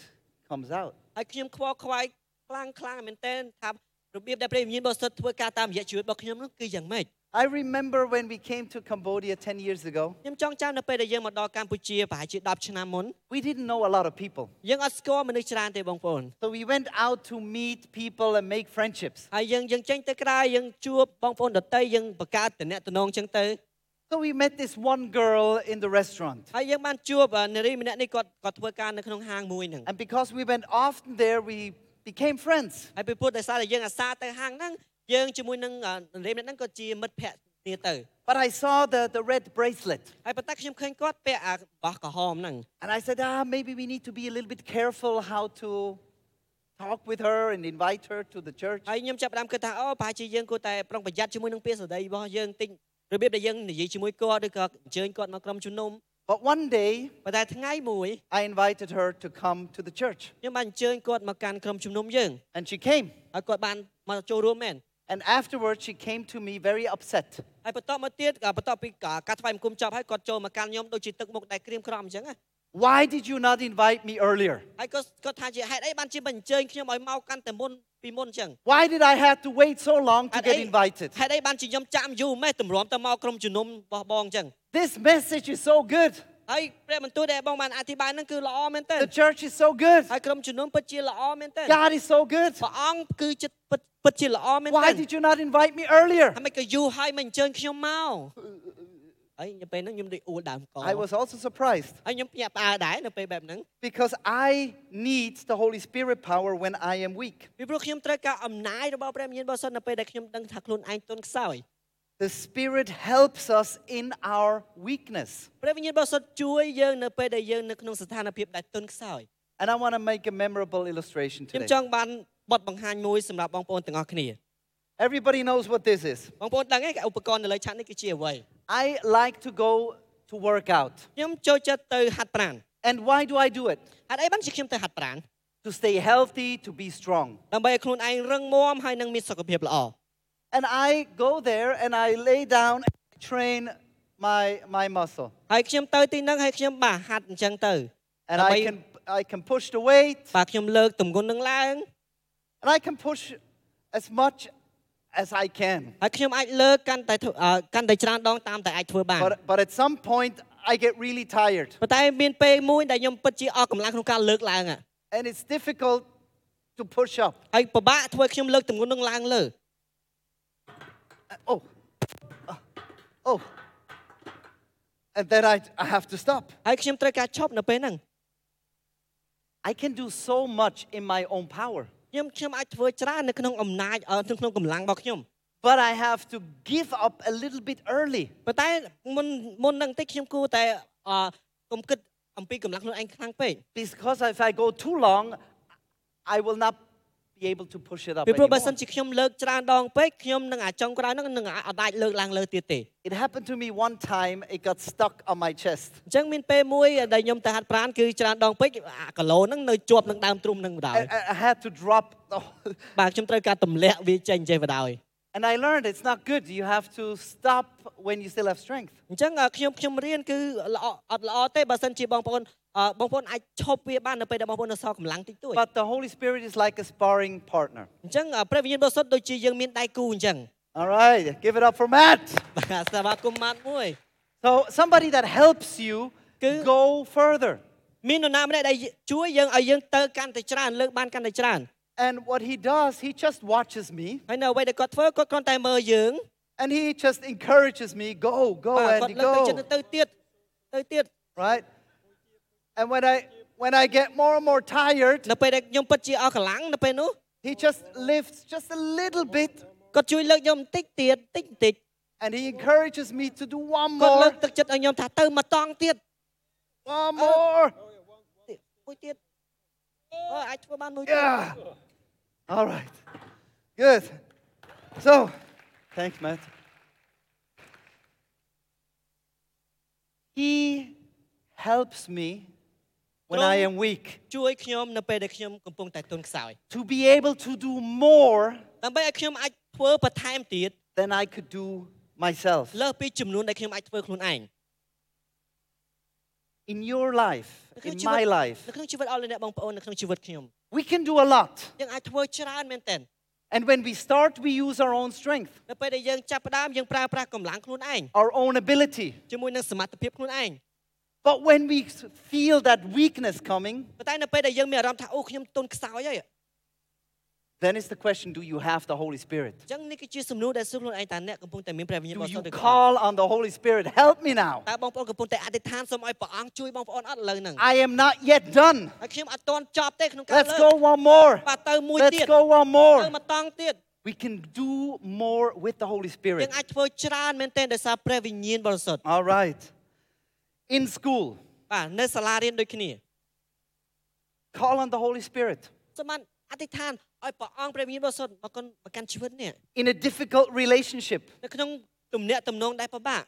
[0.50, 0.94] comes out.
[1.18, 2.04] ហើយខ្ញុំខ្វល់ខ្វាយ
[2.50, 3.70] ខ្លាំងខ្លាំងមែនទែនថា
[4.16, 13.92] របៀបដែលព្រះវិញ្ញាណបរិសុទ្ធធ្វើការតាមរយៈជីវិតរបស់ខ្ញុំនោះគឺយ៉ាងម៉េច I remember when we came to Cambodia 10 years ago, ខ្ញុំចង់ចាំនៅពេលដែលយើងមកដល់កម្ពុជាប្រហែលជា10ឆ្នាំមុន we didn't know a
[13.96, 14.46] lot of people.
[14.70, 19.20] យើងអត់ស្គាល់មនុស្សច្រើនទេបងប្អូន So we went out to meet people and make friendships.
[19.36, 23.44] ហើយយើងយើងចេញទៅក្រៅយើងជួបបងប្អូនដទៃយើងបង្កើតតំណែងតំណងចឹងទៅ
[24.12, 26.42] So we met this one girl in the restaurant.
[26.58, 31.58] ហើយយើងបានជួបអឺនារីម្នាក់នេះគាត់គាត់ធ្វើការនៅក្នុងហាងមួយហ្នឹង And because we went often there, we
[32.10, 32.74] became friends.
[32.98, 34.72] ហើយពីព្រោះដោយសារតែយើងអាសាទៅហាងហ្នឹង
[35.13, 37.96] យើងជាមួយនឹងអឺនារីម្នាក់ហ្នឹងក៏ជាមិត្តភក្តិគ្នាទៅ
[38.30, 40.04] But I saw the, the red bracelet.
[40.25, 41.54] ហើយប៉ុន្តែខ្ញុំឃើញគាត់ពាក់អា
[41.86, 45.70] បោះក្រហមហ្នឹង And I said, ah, maybe we need to be a little bit careful how to
[46.84, 48.82] talk with her and invite her to the church.
[48.90, 52.70] ហើយខ្ញុំចាប់ផ្ដើមគិតថាអូប្រហែលជាយើងគួរតែប្រុងប្រយ័ត្នជាមួយនឹងពាក្យសម្ដីរបស់យើងតិច
[53.13, 55.92] របៀបដែលយើងនិយាយជាមួយគាត់ឬក៏អញ្ជើញគាត់មកក្រុមជំនុំ
[56.30, 56.94] But one day,
[57.25, 60.22] ប៉ុន្តែថ្ងៃមួយ I invited her to come to the church.
[60.42, 63.06] ខ្ញុំបានអញ្ជើញគាត់មកកាន់ក្រុមជំនុំយើង And she came.
[63.34, 63.78] ហើយគាត់បាន
[64.10, 64.75] មកចូលរួមមែន
[65.12, 67.28] And afterwards, she came to me very upset.
[67.66, 72.36] ហើយបន្តមកទៀតក៏បន្ទាប់ពីការថ្វាយបង្គំចប់ហើយគាត់ចូលមកកាន់ខ្ញុំដូចជាទឹកមុខដែលក្រៀមក្រំអញ្ចឹងណា
[72.86, 74.58] Why did you not invite me earlier?
[74.80, 77.72] ហើយគាត់គាត់ថាជាហេតុអីបានជាមិនអញ្ជើញខ្ញុំឲ្យមកកាន់តែមុន
[78.04, 81.08] ពីមុនអញ្ចឹង Why did I have to wait so long to At get eight- invited?
[81.22, 84.46] ហេតុអីបានជាខ្ញុំចាំយូរម៉េះទម្រាំទៅមកក្រុមជំនុំរបស់បងអញ្ចឹង
[84.80, 86.13] This message is so good.
[86.51, 90.01] ហើយព្រះបន្ទូលដែលបងបានអធិប្បាយហ្នឹងគឺល្អមែនទែន The church is so good.
[90.13, 92.51] ហើយក្រុមជំនុំពិតជាល្អមែនទែន God is so good.
[92.63, 96.28] ព្រះអង្គគឺចិត្តពិតពិតជាល្អមែនទែ Why ន did you not invite me earlier?
[96.38, 98.12] ហើយមិនក៏យូរហើយមិនអញ្ជើញខ្ញុំមក
[100.85, 101.95] I was also surprised.
[103.83, 107.49] Because I need the Holy Spirit power when I am weak.
[112.19, 115.50] The Spirit helps us in our weakness.
[119.59, 121.66] And I want to make a memorable illustration today.
[125.08, 126.20] Everybody knows what this is.
[126.42, 128.34] បងប្អូនដឹងទេឧបករណ៍នៅលើឆាកនេះគឺជាអ្វី
[128.84, 128.84] I
[129.20, 129.72] like to go
[130.32, 130.94] to work out.
[131.18, 132.54] ខ្ញុំចូលចិត្តទៅហាត់ប្រាណ
[132.90, 133.78] And why do I do it?
[134.10, 135.18] ហេតុអីបានជាខ្ញុំទៅហាត់ប្រាណ
[135.68, 137.28] To stay healthy, to be strong.
[137.54, 139.78] ដើម្បីឲ្យខ្លួនឯងរឹងមាំហើយនឹងមានសុខភាពល្អ
[140.56, 140.90] And I
[141.25, 142.78] go there and I lay down
[143.13, 143.62] and train
[144.28, 144.46] my,
[144.78, 145.28] my muscle.
[145.54, 147.74] ហើយខ្ញុំទៅទីហ្នឹងហើយខ្ញុំបាទហាត់អញ្ចឹងទៅ
[148.32, 148.78] Andដើម្បី- I can,
[149.20, 151.74] I can push the weight បាទខ្ញុំលើកទម្ងន់នឹងឡើង
[152.62, 153.22] and I can push
[154.00, 154.40] as much
[155.22, 155.80] as I can.
[156.04, 160.36] ហើយខ្ញុំអាចលើកកាន់តែធ្វើអឺកាន់តែច្រើនដងតាមតែអាចធ្វើបាន But, but at some point,
[160.72, 161.70] I get really tired.
[161.82, 164.80] ប៉ុន្តែមានពេលមួយដែលខ្ញុំពិតជាអស់កម្លាំងក្នុងការលើកឡើងហ่ะ
[165.18, 166.01] And it's difficult
[166.78, 167.34] to push up.
[167.56, 169.42] ហើយពិបាកធ្វើឲ្យខ្ញុំលើកទម្ងន់នឹងឡើងលើ
[171.51, 171.60] Oh.
[172.51, 172.56] Uh,
[173.32, 173.40] Oh.
[175.18, 176.44] And then I, I have to stop.
[176.68, 177.96] ហើយខ្ញុំត្រូវការឈប់នៅពេលហ្នឹង
[179.70, 181.84] I can do so much in my own power.
[182.11, 185.21] ខ្ញុំខ្ញុំអាចធ្វើច្រើននៅក្នុងអំណាចអឺនៅក្នុងកម្លាំងរបស់ខ្ញុំ
[185.67, 186.39] But I have to
[186.73, 188.25] give up a little bit early.
[188.47, 188.69] ប៉ុន្តែ
[189.17, 189.27] មុន
[189.65, 190.65] មុនហ្នឹងបន្តិចខ្ញុំគួរតែ
[191.09, 191.17] អឺ
[191.73, 191.99] កុំគិត
[192.39, 195.27] អំពីកម្លាំងខ្លួនឯងខ្លាំងពេក Because if I go too long,
[196.35, 196.75] I will not
[197.40, 198.81] be able to push it up ពីព្រោះបើសិន anymore.
[198.81, 205.90] ជាខ្ញុំលើកច្រើនដងពេកខ្ញុំនឹងអាចុងក្រោយហ្នឹងនឹងអាចលើកឡើងលើទៀតទេ It happened to me one time, it got stuck on my chest.
[206.07, 208.71] អញ្ចឹងមានពេលមួយដែលខ្ញុំទៅហាត់ប្រាណគឺច្រើនដងពេក
[209.02, 214.90] អាគីឡូហ្នឹងនៅជាប់នឹងដើមទ្រូងហ្នឹងបណ្ដោយ I, I I had to drop the whole- បាទខ្ញុំត្រូវការទម្លាក់វាចេញចេះបណ្ដោយ
[215.36, 216.44] And I learned it's not good.
[216.60, 217.66] You have to stop
[218.07, 218.92] when you still have strength.
[219.12, 220.38] អញ្ចឹងអ่าខ្ញុំខ្ញុំរៀនគឺ
[220.75, 222.42] ល្អអត់ល្អទេបើសិនជាបងប្អូន
[222.77, 227.84] អឺបងប្អូនអាចឈប់វាបាននៅពេលដែលបងប្អូននៅសល់កម្លាំងតិចតួច But the Holy Spirit is like a sparring partner.
[228.05, 230.38] អញ្ចឹងអ่าព្រះវិញ្ញាណបរិសុទ្ធដូចជាយើងមានដៃគូអញ្ចឹង
[230.79, 232.22] All right, give it up for Matt.
[232.57, 233.88] បាទស្វាគមន៍ម៉ាត់មួយ
[234.46, 235.98] So, somebody that helps you
[236.44, 236.81] Cứ- go
[237.18, 237.53] further.
[238.10, 238.75] មាននរណាម្នាក់ដែល
[239.12, 241.60] ជួយយើងឲ្យយើងទៅកាន់តែច្រើនលើកបានកាន់តែច្រើន
[242.05, 246.12] And what he does, he just watches me ហើយនៅអ្វីដែលគាត់ធ្វើគាត់គ្រាន់តែមើលយើង
[246.62, 248.36] and he just encourages me go,
[248.68, 249.72] go, បាទគាត់ Andy, លើកទៅចិត្ត go.
[249.74, 250.07] ទៅទៀត
[250.74, 251.03] ទៅទៀត
[251.44, 251.64] Right?
[252.79, 253.16] And when I
[253.64, 257.10] when I get more and more tired, នៅពេលដែលខ្ញុំពិតជាអស់កម្លាំងនៅពេលនោះ
[257.48, 257.79] he just
[258.12, 259.51] lifts just a little bit
[259.96, 261.74] គាត់ជួយលើកខ្ញុំបន្តិចទៀតតិចបន្តិច
[262.24, 265.96] and he encourages me to do one គាត់លើ more, កទឹកចិត្តឲ្យខ្ញុំថាទៅមកតង់ទៀត
[267.00, 267.66] one more.
[268.88, 269.16] មួយទៀត
[270.31, 271.42] អើអាចធ្វើបានមួយទៀត Yeah.
[272.53, 272.96] All right.
[273.77, 274.03] Good.
[275.00, 275.14] So,
[275.98, 276.40] thanks, Matt.
[280.36, 280.96] He
[281.55, 282.48] helps me
[283.27, 284.05] when I am weak
[284.36, 287.74] ជួយខ្ញុំនៅពេលដែលខ្ញុំកំពុងតែទន់ខ្សោយ to be able to do
[288.05, 288.44] more
[288.84, 291.66] ដើម្បីឲ្យខ្ញុំអាចធ្វើបន្ថែមទៀត than I could do
[292.25, 292.64] myself.
[292.81, 294.40] លើសពីចំនួនដែលខ្ញុំអាចធ្វើខ្លួនឯង
[296.74, 300.44] In your life, នៅក្នុង in ជីវិត my life, នៅក្នុងជីវិតអស់លោកអ្នកបងប្អូននៅក្នុងជីវិតខ្ញុំ
[300.77, 301.53] we can do a lot.
[301.81, 303.01] យើងអាចធ្វើច្រើនមែនទែន
[303.55, 309.07] And when we start, we use our own strength, នៅពេលដែលយើងចាប់ផ្ដើមយើងប្រើប្រាស់កម្លាំងខ្លួនឯង our own ability.
[309.31, 310.51] ជាមួយនឹងសមត្ថភាពខ្លួនឯង
[311.29, 316.18] But when we s- feel that weakness coming, ប៉ុន្តែនៅពេលដែលយើងមានអារម្មណ៍ថាអូខ្ញុំទន់ខ្សោយហើយ
[317.64, 319.53] then is the question do you have the Holy Spirit?
[319.62, 323.84] អញ្ចឹងនេះគឺជាសំណួរដែលសួរខ្លួនឯងតើអ្នកកំពុងតែមានព្រះវិញ្ញាណ Do បរិសុ you ទ្ធឬក៏អត់ call on the Holy Spirit?
[324.03, 324.55] Help me now.
[324.72, 328.79] តើបងប្អូនកំពុងតែអធិដ្ឋានសូមឲ្យព្រះអង្គជួយបងប្អូនអត់ឥឡូវហ្នឹង I am not yet done.
[329.01, 331.31] ហើយខ្ញុំអត់ទាន់ចប់ទេក្នុងការ Let's លើក go one more.
[331.50, 332.98] បាទទៅមួយទៀត Let's go one ទៅ more.
[333.18, 333.74] មកតង់ទៀត
[334.10, 334.72] We can do
[335.24, 336.40] more with the Holy យើ Spirit.
[336.50, 339.62] ងអាចធ្វើច្រើនមែនទែនដោយសារព្រះវិញ្ញាណបរិសុទ្ធ All right.
[340.77, 341.25] In school,
[341.74, 342.90] បាទនៅសាលារៀនដូចគ្នា
[344.60, 345.62] call on the Holy Spirit.
[345.98, 346.20] សូមបាន
[346.51, 346.94] អធិដ្ឋាន
[347.25, 351.70] ឲ្យព្រះអង្គព្រះវិញ្ញាណបរិសុទ្ធមកកូនមកកាន់ជីវិតនេះ In a difficult relationship, នៅក្នុង
[352.16, 353.24] ទំនាក់ទំនងដែលពិបាក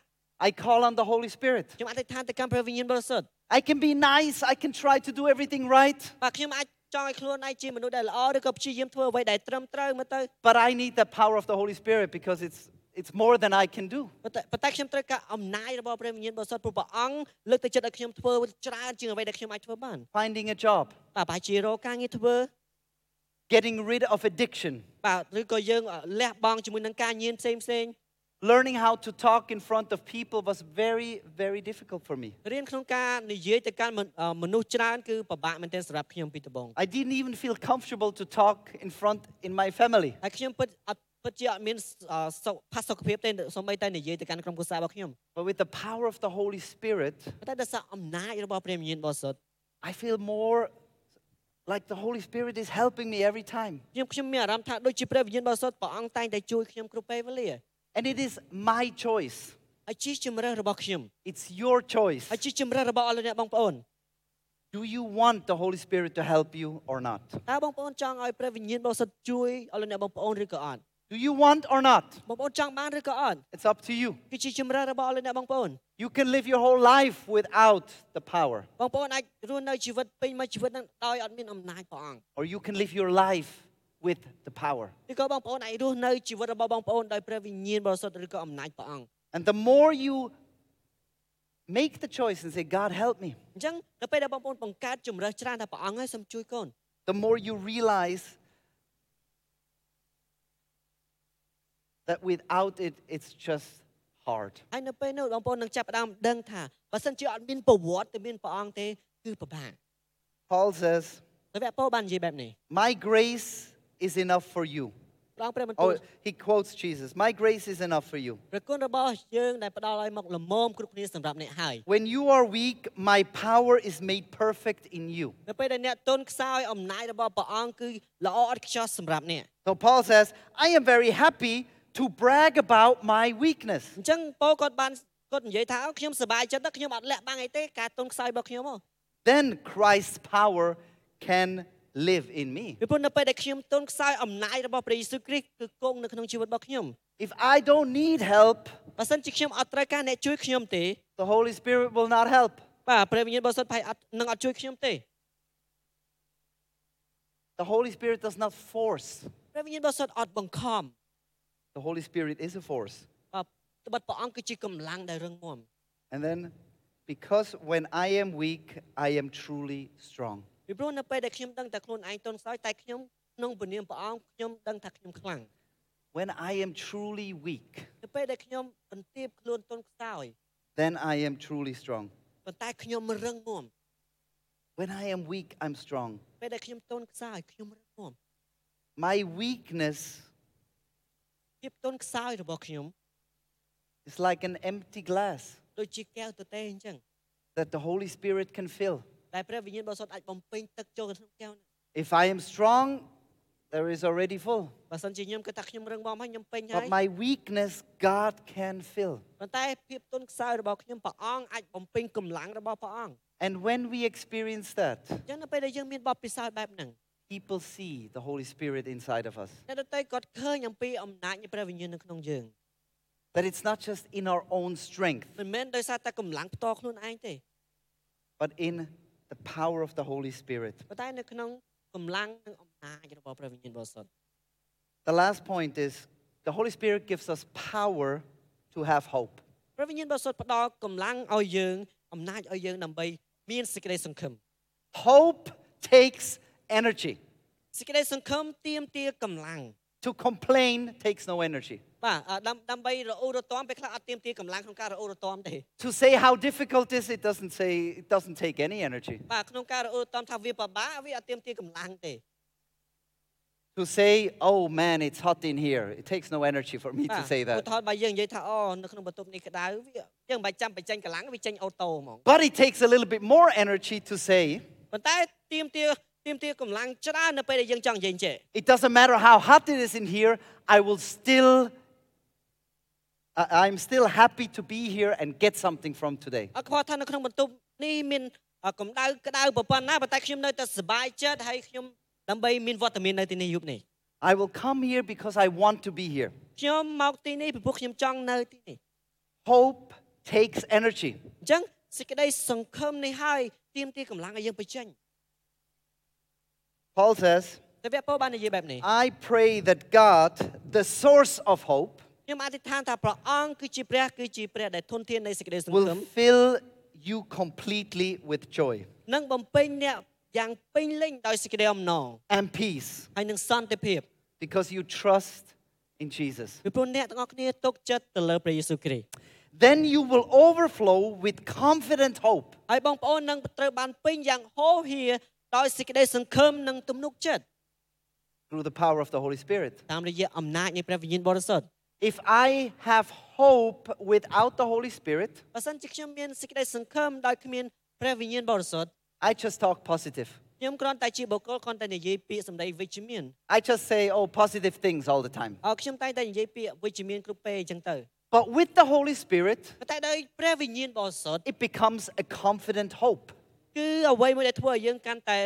[0.47, 1.65] I call on the Holy Spirit.
[1.77, 3.25] ខ្ញុំអធិដ្ឋានទៅកាន់ព្រះវិញ្ញាណបរិសុទ្ធ
[3.57, 4.37] I can be nice.
[4.53, 5.99] I can try to do everything right.
[6.23, 12.59] បាទខ្ញុំអាចចង់ឲ្យខ្លួនឯងជាមនុស្សដែលល្អឬក៏ព្យាយាមធ្វើអ្វីដែលត្រឹមត្រូវមកទៅ But I need the power of the Holy Spirit because it's,
[12.99, 14.01] it's more than I can do.
[14.23, 17.17] ប៉ុន្តែប៉ុន្តែខ្ញុំត្រូវការអំណាចរបស់ព្រះវិញ្ញាណបរិសុទ្ធព្រោះព្រះអង្គ
[17.49, 18.33] លើកទឹកចិត្តឲ្យខ្ញុំធ្វើ
[18.67, 20.83] ច្រើនជាងអ្វីដែលខ្ញុំអាចធ្វើបាន Finding a job,
[21.17, 22.35] បាទប្រហែលជារកការងារធ្វើ
[23.53, 24.73] getting rid of addiction,
[25.07, 25.83] បាទឬក៏យើង
[26.21, 27.85] លះបង់ជាមួយនឹងការញៀនផ្សេងផ្សេង
[28.51, 32.29] learning how to talk in front of people was very, very difficult for me.
[32.53, 40.11] រៀនក្នុងការនិយាយទៅកាន់មនុស្សអឺមនុស្សច្រើនគឺពិបាកមែនទែនសម្រាប់ខ្ញុំពីដំបូង I didn't even feel comfortable to talk in front in my family.
[40.23, 41.77] ហើយខ្ញុំពិតអត់ពិតជាអត់មាន
[42.11, 49.37] អឺសុខផាសុខភាពទេសូម្បីតែនិយាយទៅកាន់ក្រុមគ្រួសាររបស់ខ្ញុំ But with the power of the Holy Spirit, ប៉ុន្តែដោយសារអំណាចរបស់ព្រះវិញ្ញាណបរិសុទ្ធ
[49.89, 50.59] I feel more
[51.73, 53.73] like the Holy Spirit is helping me every time.
[53.93, 57.49] ខ្ញុំខ្ញុំមានអារម្មណ៍ថាដូចជាព្រះវិញ្ញាណបរិសុទ្ធព្រះអង្គតែងតែជួយខ្ញុំគ្រប់ពេលវេលា
[57.97, 58.33] And it is
[58.71, 59.39] my choice.
[59.87, 62.25] ហើយជាជំរើសរបស់ខ្ញុំ It's your choice.
[62.31, 63.73] ហើយជាជំរើសរបស់អស់លោកអ្នកបងប្អូន
[64.77, 67.21] Do you want the Holy Spirit to help you or not?
[67.51, 70.81] តើបងប្អូនចង់ឲ្យព្រះវិញ្ញាណបរិសុទ្ធជួយអស់លោកអ្នកបងប្អូនឬក៏អត់
[71.13, 72.05] Do you want or not?
[72.29, 74.09] បងប្អូនចង់បានឬក៏អត់ It's up to you.
[74.31, 75.69] គឺជាជំរឿរបស់អស់លោកអ្នកបងប្អូន
[76.03, 77.85] You can live your whole life without
[78.17, 83.51] the power, បងប្អូនអាចរស់នៅជីវិតពេញមួយជីវិតហ្នឹងដោយអត់មានអំណាចព្រះអង្គ or you can live your life
[84.07, 84.85] with the power.
[85.11, 90.15] ឬក៏បងប្អូនអាចរស់នៅជីវិតរបស់បងប្អូនដោយព្រះវិញ្ញាណបរិសុទ្ធឬក៏អំណាចព្រះអង្គ And the more you
[91.79, 96.67] make the choice and say, God, help me, អញ្ចឹងនៅពេលដែលបងប្អូនបង្កើតជំរឿច្រើនថាព្រះអង្គឲ្យសូមជួយកូន
[97.11, 98.23] the more you realize
[102.09, 103.67] that without it, it's just
[104.27, 104.53] hard.
[104.73, 106.61] ហើយនៅពេលនោះបងប្អូននឹងចាប់ផ្ដើមដឹងថា
[106.93, 108.87] បើសិនជាអត់មានប្រវត្តិតែមានព្រះអង្គទេ
[109.25, 109.71] គឺពិបាក
[110.51, 111.03] Paul says,
[111.53, 112.51] តែវគ្គពោលបាននិយាយបែបនេះ
[112.81, 113.49] My grace
[114.07, 114.85] is enough for you.
[115.37, 115.93] ព្រះអង្គព្រះបន្ទូល Oh,
[116.27, 117.09] he quotes Jesus.
[117.25, 118.33] My grace is enough for you.
[118.53, 122.79] ព្រះគុណរបស់យើងដែលផ្ដល់ឲ្យមកលមមគ្រប់គ្នាសម្រាប់អ្នកហើយ When you are weak,
[123.11, 125.27] my power is made perfect in you.
[125.49, 127.89] នៅពេលដែលអ្នកទន់ខ្សោយអំណាចរបស់ព្រះអង្គគឺ
[128.27, 130.25] ល្អឥតខ្ចោះសម្រាប់អ្នក So Paul says,
[130.65, 131.55] I am very happy
[131.97, 133.83] to brag about my weakness.
[133.99, 134.91] អញ្ចឹងពោលគាត់បាន
[135.31, 138.75] គាត់និយាយថាអូខ្ញុំសប្បាយចិត្តណាស់ខ្ញុំអត់លាក់បាំងអីទេការទន់ខ្សោយរបស់ខ្ញុំហ៎
[139.31, 140.67] Then Christ's power
[141.27, 141.49] can
[142.09, 142.65] live in me.
[142.81, 146.85] ពីព្រោះនៅពេលដែលខ្ញុំទន់ខ្សោយអំណាចរបស់ព្រះយេស៊ូវគ្រីស្ទគឺគង់នៅក្នុងជីវិតរបស់ខ្ញុំ
[147.27, 148.59] If I don't need help,
[148.97, 150.83] បើសិនជាខ្ញុំអត់ត្រូវការអ្នកជួយខ្ញុំទេ
[151.21, 152.53] the Holy Spirit will not help.
[152.89, 154.93] បាទព្រះវិញ្ញាណបរិសុទ្ធប្រហែលអត់នឹងអត់ជួយខ្ញុំទេ
[157.61, 159.09] The Holy Spirit does not force.
[159.53, 160.83] ព្រះវិញ្ញាណបរិសុទ្ធអត់បង្ខំ
[161.77, 162.97] The Holy Spirit is a force.
[163.33, 163.45] បាទ
[163.87, 165.57] ត្បិតព្រះអង្គគឺជាកម្លាំងដែលរឹងមាំ
[166.13, 166.39] And then,
[167.13, 168.65] because when I am weak,
[169.07, 170.37] I am truly strong.
[170.67, 172.99] ពីព្រោះនៅពេលដែលខ្ញុំដឹងតែខ្លួនឯងទន់ខ្សោយតែខ្ញុំ
[173.37, 175.41] ក្នុងព្រះនាមព្រះអង្គខ្ញុំដឹងថាខ្ញុំខ្លាំង
[176.17, 177.71] When I am truly weak,
[178.03, 180.25] នៅពេលដែលខ្ញុំបន្ទាបខ្លួនទន់ខ្សោយ
[180.81, 182.03] then I am truly strong.
[182.45, 183.63] ប៉ុន្តែខ្ញុំរឹងមាំ
[184.79, 186.09] When I am weak, I'm strong.
[186.41, 188.11] ពេលដែលខ្ញុំទន់ខ្សោយខ្ញុំរឹងមាំ
[189.07, 189.99] My weakness
[191.61, 192.85] ភាពទន់ខ្សោយរបស់ខ្ញុំ
[194.09, 195.41] is like an empty glass
[195.79, 196.95] ដូចជាកែវទទេអញ្ចឹង
[197.57, 198.97] that the Holy Spirit can fill.
[199.35, 201.63] ដែលព្រះវិញ្ញាណបរិសុទ្ធអាចបំពេញទឹកចូលទៅក្នុងកែវហ្នឹង
[202.03, 202.87] If I am strong,
[203.73, 204.63] there is already full.
[204.91, 207.73] បើសិនជាខ្ញុំគិតថាខ្ញុំរឹងមាំហើយខ្ញុំពេញហើយ But my weakness,
[208.09, 209.13] God can fill.
[209.41, 216.89] ប៉ុន្តែភាពទន់ខ្សោយរបស់ខ្ញុំព្រះអង្គអាចបំពេញកម្លាំងរបស់ព្រះអង្គ And when we experience that, អញ្ចឹងនៅពេលដែលយើងមានបទពិសោធន៍បែបហ្នឹង
[217.33, 219.51] people see the Holy Spirit inside of us.
[219.69, 222.45] អ្នកដទៃគាត់ឃើញអំពីអំណាចនៃព្រះវិញ្ញាណនៅក្នុងយើង
[223.35, 227.33] That it's not just in our own strength, មិនមែនដោយសារតែកម្លាំងផ្ទាល់ខ្លួនឯងទេ
[228.41, 228.75] but in
[229.31, 230.75] the power of the Holy Spirit.
[230.89, 231.49] ប៉ុន្តែនៅក្នុង
[231.95, 234.09] កម្លាំងនិងអំណាចរបស់ព្រះវិញ្ញាណបរិសុទ្ធ
[235.09, 235.93] The last point is
[236.47, 237.41] the Holy Spirit gives us
[237.73, 238.09] power
[238.73, 239.35] to have hope.
[239.77, 241.75] ព្រះវិញ្ញាណបរិសុទ្ធផ្ដល់កម្លាំងឲ្យយើង
[242.13, 243.05] អំណាចឲ្យយើងដើម្បី
[243.51, 244.31] មានសេចក្តីសង្ឃឹម
[245.07, 245.43] Hope
[245.93, 246.27] takes
[246.79, 247.13] energy.
[247.77, 249.61] សេចក្តីសង្ឃឹមទាមទារកម្លាំង
[250.07, 251.77] To complain takes no energy.
[252.05, 259.15] បាទអ่าដាំដើម្បីរអ៊ូរទាំពេលខ្លះអត់ទាមទារកម្លាំងក្នុងការរអ៊ូរទាំទេ To say how difficult it is, it doesn't say it doesn't take any energy.
[259.33, 262.13] បាទក្នុងការរអ៊ូរទាំថាវាពិបាកវាអត់ទាមទារកម្លាំងទេ
[263.81, 264.13] To say,
[264.49, 267.25] oh man, it's hot in here, it takes no energy for me បា to ទ
[267.31, 267.57] say ឧ that.
[267.67, 269.91] ទាហរណ៍បើយើងនិយាយថាអូនៅក្នុងបន្ទប់នេះក្តៅវា
[270.29, 274.43] យើងមិនបាច់ចាំបញ្ចេញកម្លាំងវាចេញអូតូហ្មង But it takes a little bit more energy to say,
[274.93, 275.15] ប៉ុន្តែ
[275.53, 275.89] ទាមទារ
[276.27, 280.33] ទាមទារកម្លាំងច្រើននៅពេលដែលយើងចង់និយាយចេះ it doesn't matter how hot it is in here,
[280.75, 281.51] I will still,
[283.41, 286.45] I- I'm still happy to be here and get something from today.
[286.57, 287.51] អត់ខ្វល់ថានៅក្នុងបន្ទប់
[287.83, 288.23] នេះមាន
[288.63, 291.85] អ่าកម្ដៅក្តៅប៉ុណ្ណាប៉ុន្តែខ្ញុំនៅតែសប្បាយចិត្តហើយខ្ញុំ
[292.29, 293.79] ដើម្បីមានវត្តមាននៅទីនេះយប់នេះ
[294.31, 296.29] I will come here because I want to be here.
[296.61, 298.75] ខ្ញុំមកទីនេះពីព្រោះខ្ញុំចង់នៅទីនេះ
[299.51, 299.83] Hope
[300.33, 301.11] takes energy.
[301.41, 301.61] អញ្ចឹង
[301.97, 303.41] សេចក្តីសង្ឃឹមនេះហើយ
[303.75, 304.87] ទាមទារកម្លាំងឲ្យយើងបញ្ចេញ
[306.97, 307.43] Paul says,
[307.83, 310.31] តែវាពោលបាននិយាយបែបនេះ I pray that God,
[310.77, 311.93] the source of hope,
[312.25, 316.43] ខ្ញុំអធិដ្ឋានថាព្រះអង្គគឺជាព្រះគឺជាព្រះដែលធនធាននៃសេចក្តីសង្ឃឹម will fill
[317.09, 318.75] you completely with joy
[319.13, 319.97] និងបំពេញអ្នក
[320.37, 322.05] យ៉ាងពេញលេញដោយសេចក្តីអំណរ
[322.37, 323.99] and peace ហើយនឹងសន្តិភាព
[324.43, 325.43] because you trust
[326.03, 326.49] in Jesus.
[326.65, 329.07] ពីព្រោះអ្នកទាំងអស់គ្នាទុកចិត្តទៅលើព្រះយេស៊ូវគ្រីស្ទ
[329.65, 335.11] Then you will overflow with confident hope ហើយបងប្អូននឹងត្រូវបានពេញយ៉ាងហូរហៀរ
[335.57, 337.43] ដោយសេចក្តីសង្ឃឹមនិងទំនុកចិត្ត
[338.49, 339.73] through the power of the Holy Spirit.
[339.93, 341.65] តាមរយៈអំណាចនៃព្រះវិញ្ញាណបរិសុទ្ធ
[342.11, 342.49] If I
[342.89, 343.07] have
[343.39, 347.65] hope without the Holy Spirit, បើសិនជាខ្ញុំមានសេចក្តីសង្ឃឹមដោយគ្មាន
[348.01, 348.89] ព្រះវិញ្ញាណបរិសុទ្ធ
[349.29, 350.29] I just talk positive.
[350.59, 353.23] ខ្ញុំគ្រាន់តែជាបុគ្គលគ្រាន់តែនិយាយពាក្យសម្ដីវិជ្ជមាន
[353.55, 355.53] I just say, oh, positive things all the time.
[355.67, 357.95] អើខ្ញុំតែងតែនិយាយពាក្យវិជ្ជមានគ្រប់ពេលអញ្ចឹងទៅ
[358.35, 363.25] But with the Holy Spirit, ប៉ុន្តែដោយព្រះវិញ្ញាណបរិសុទ្ធ it becomes a confident hope.
[363.78, 365.38] គឺអ្វីមួយដែលធ្វើឲ្យយើងកាន់តែ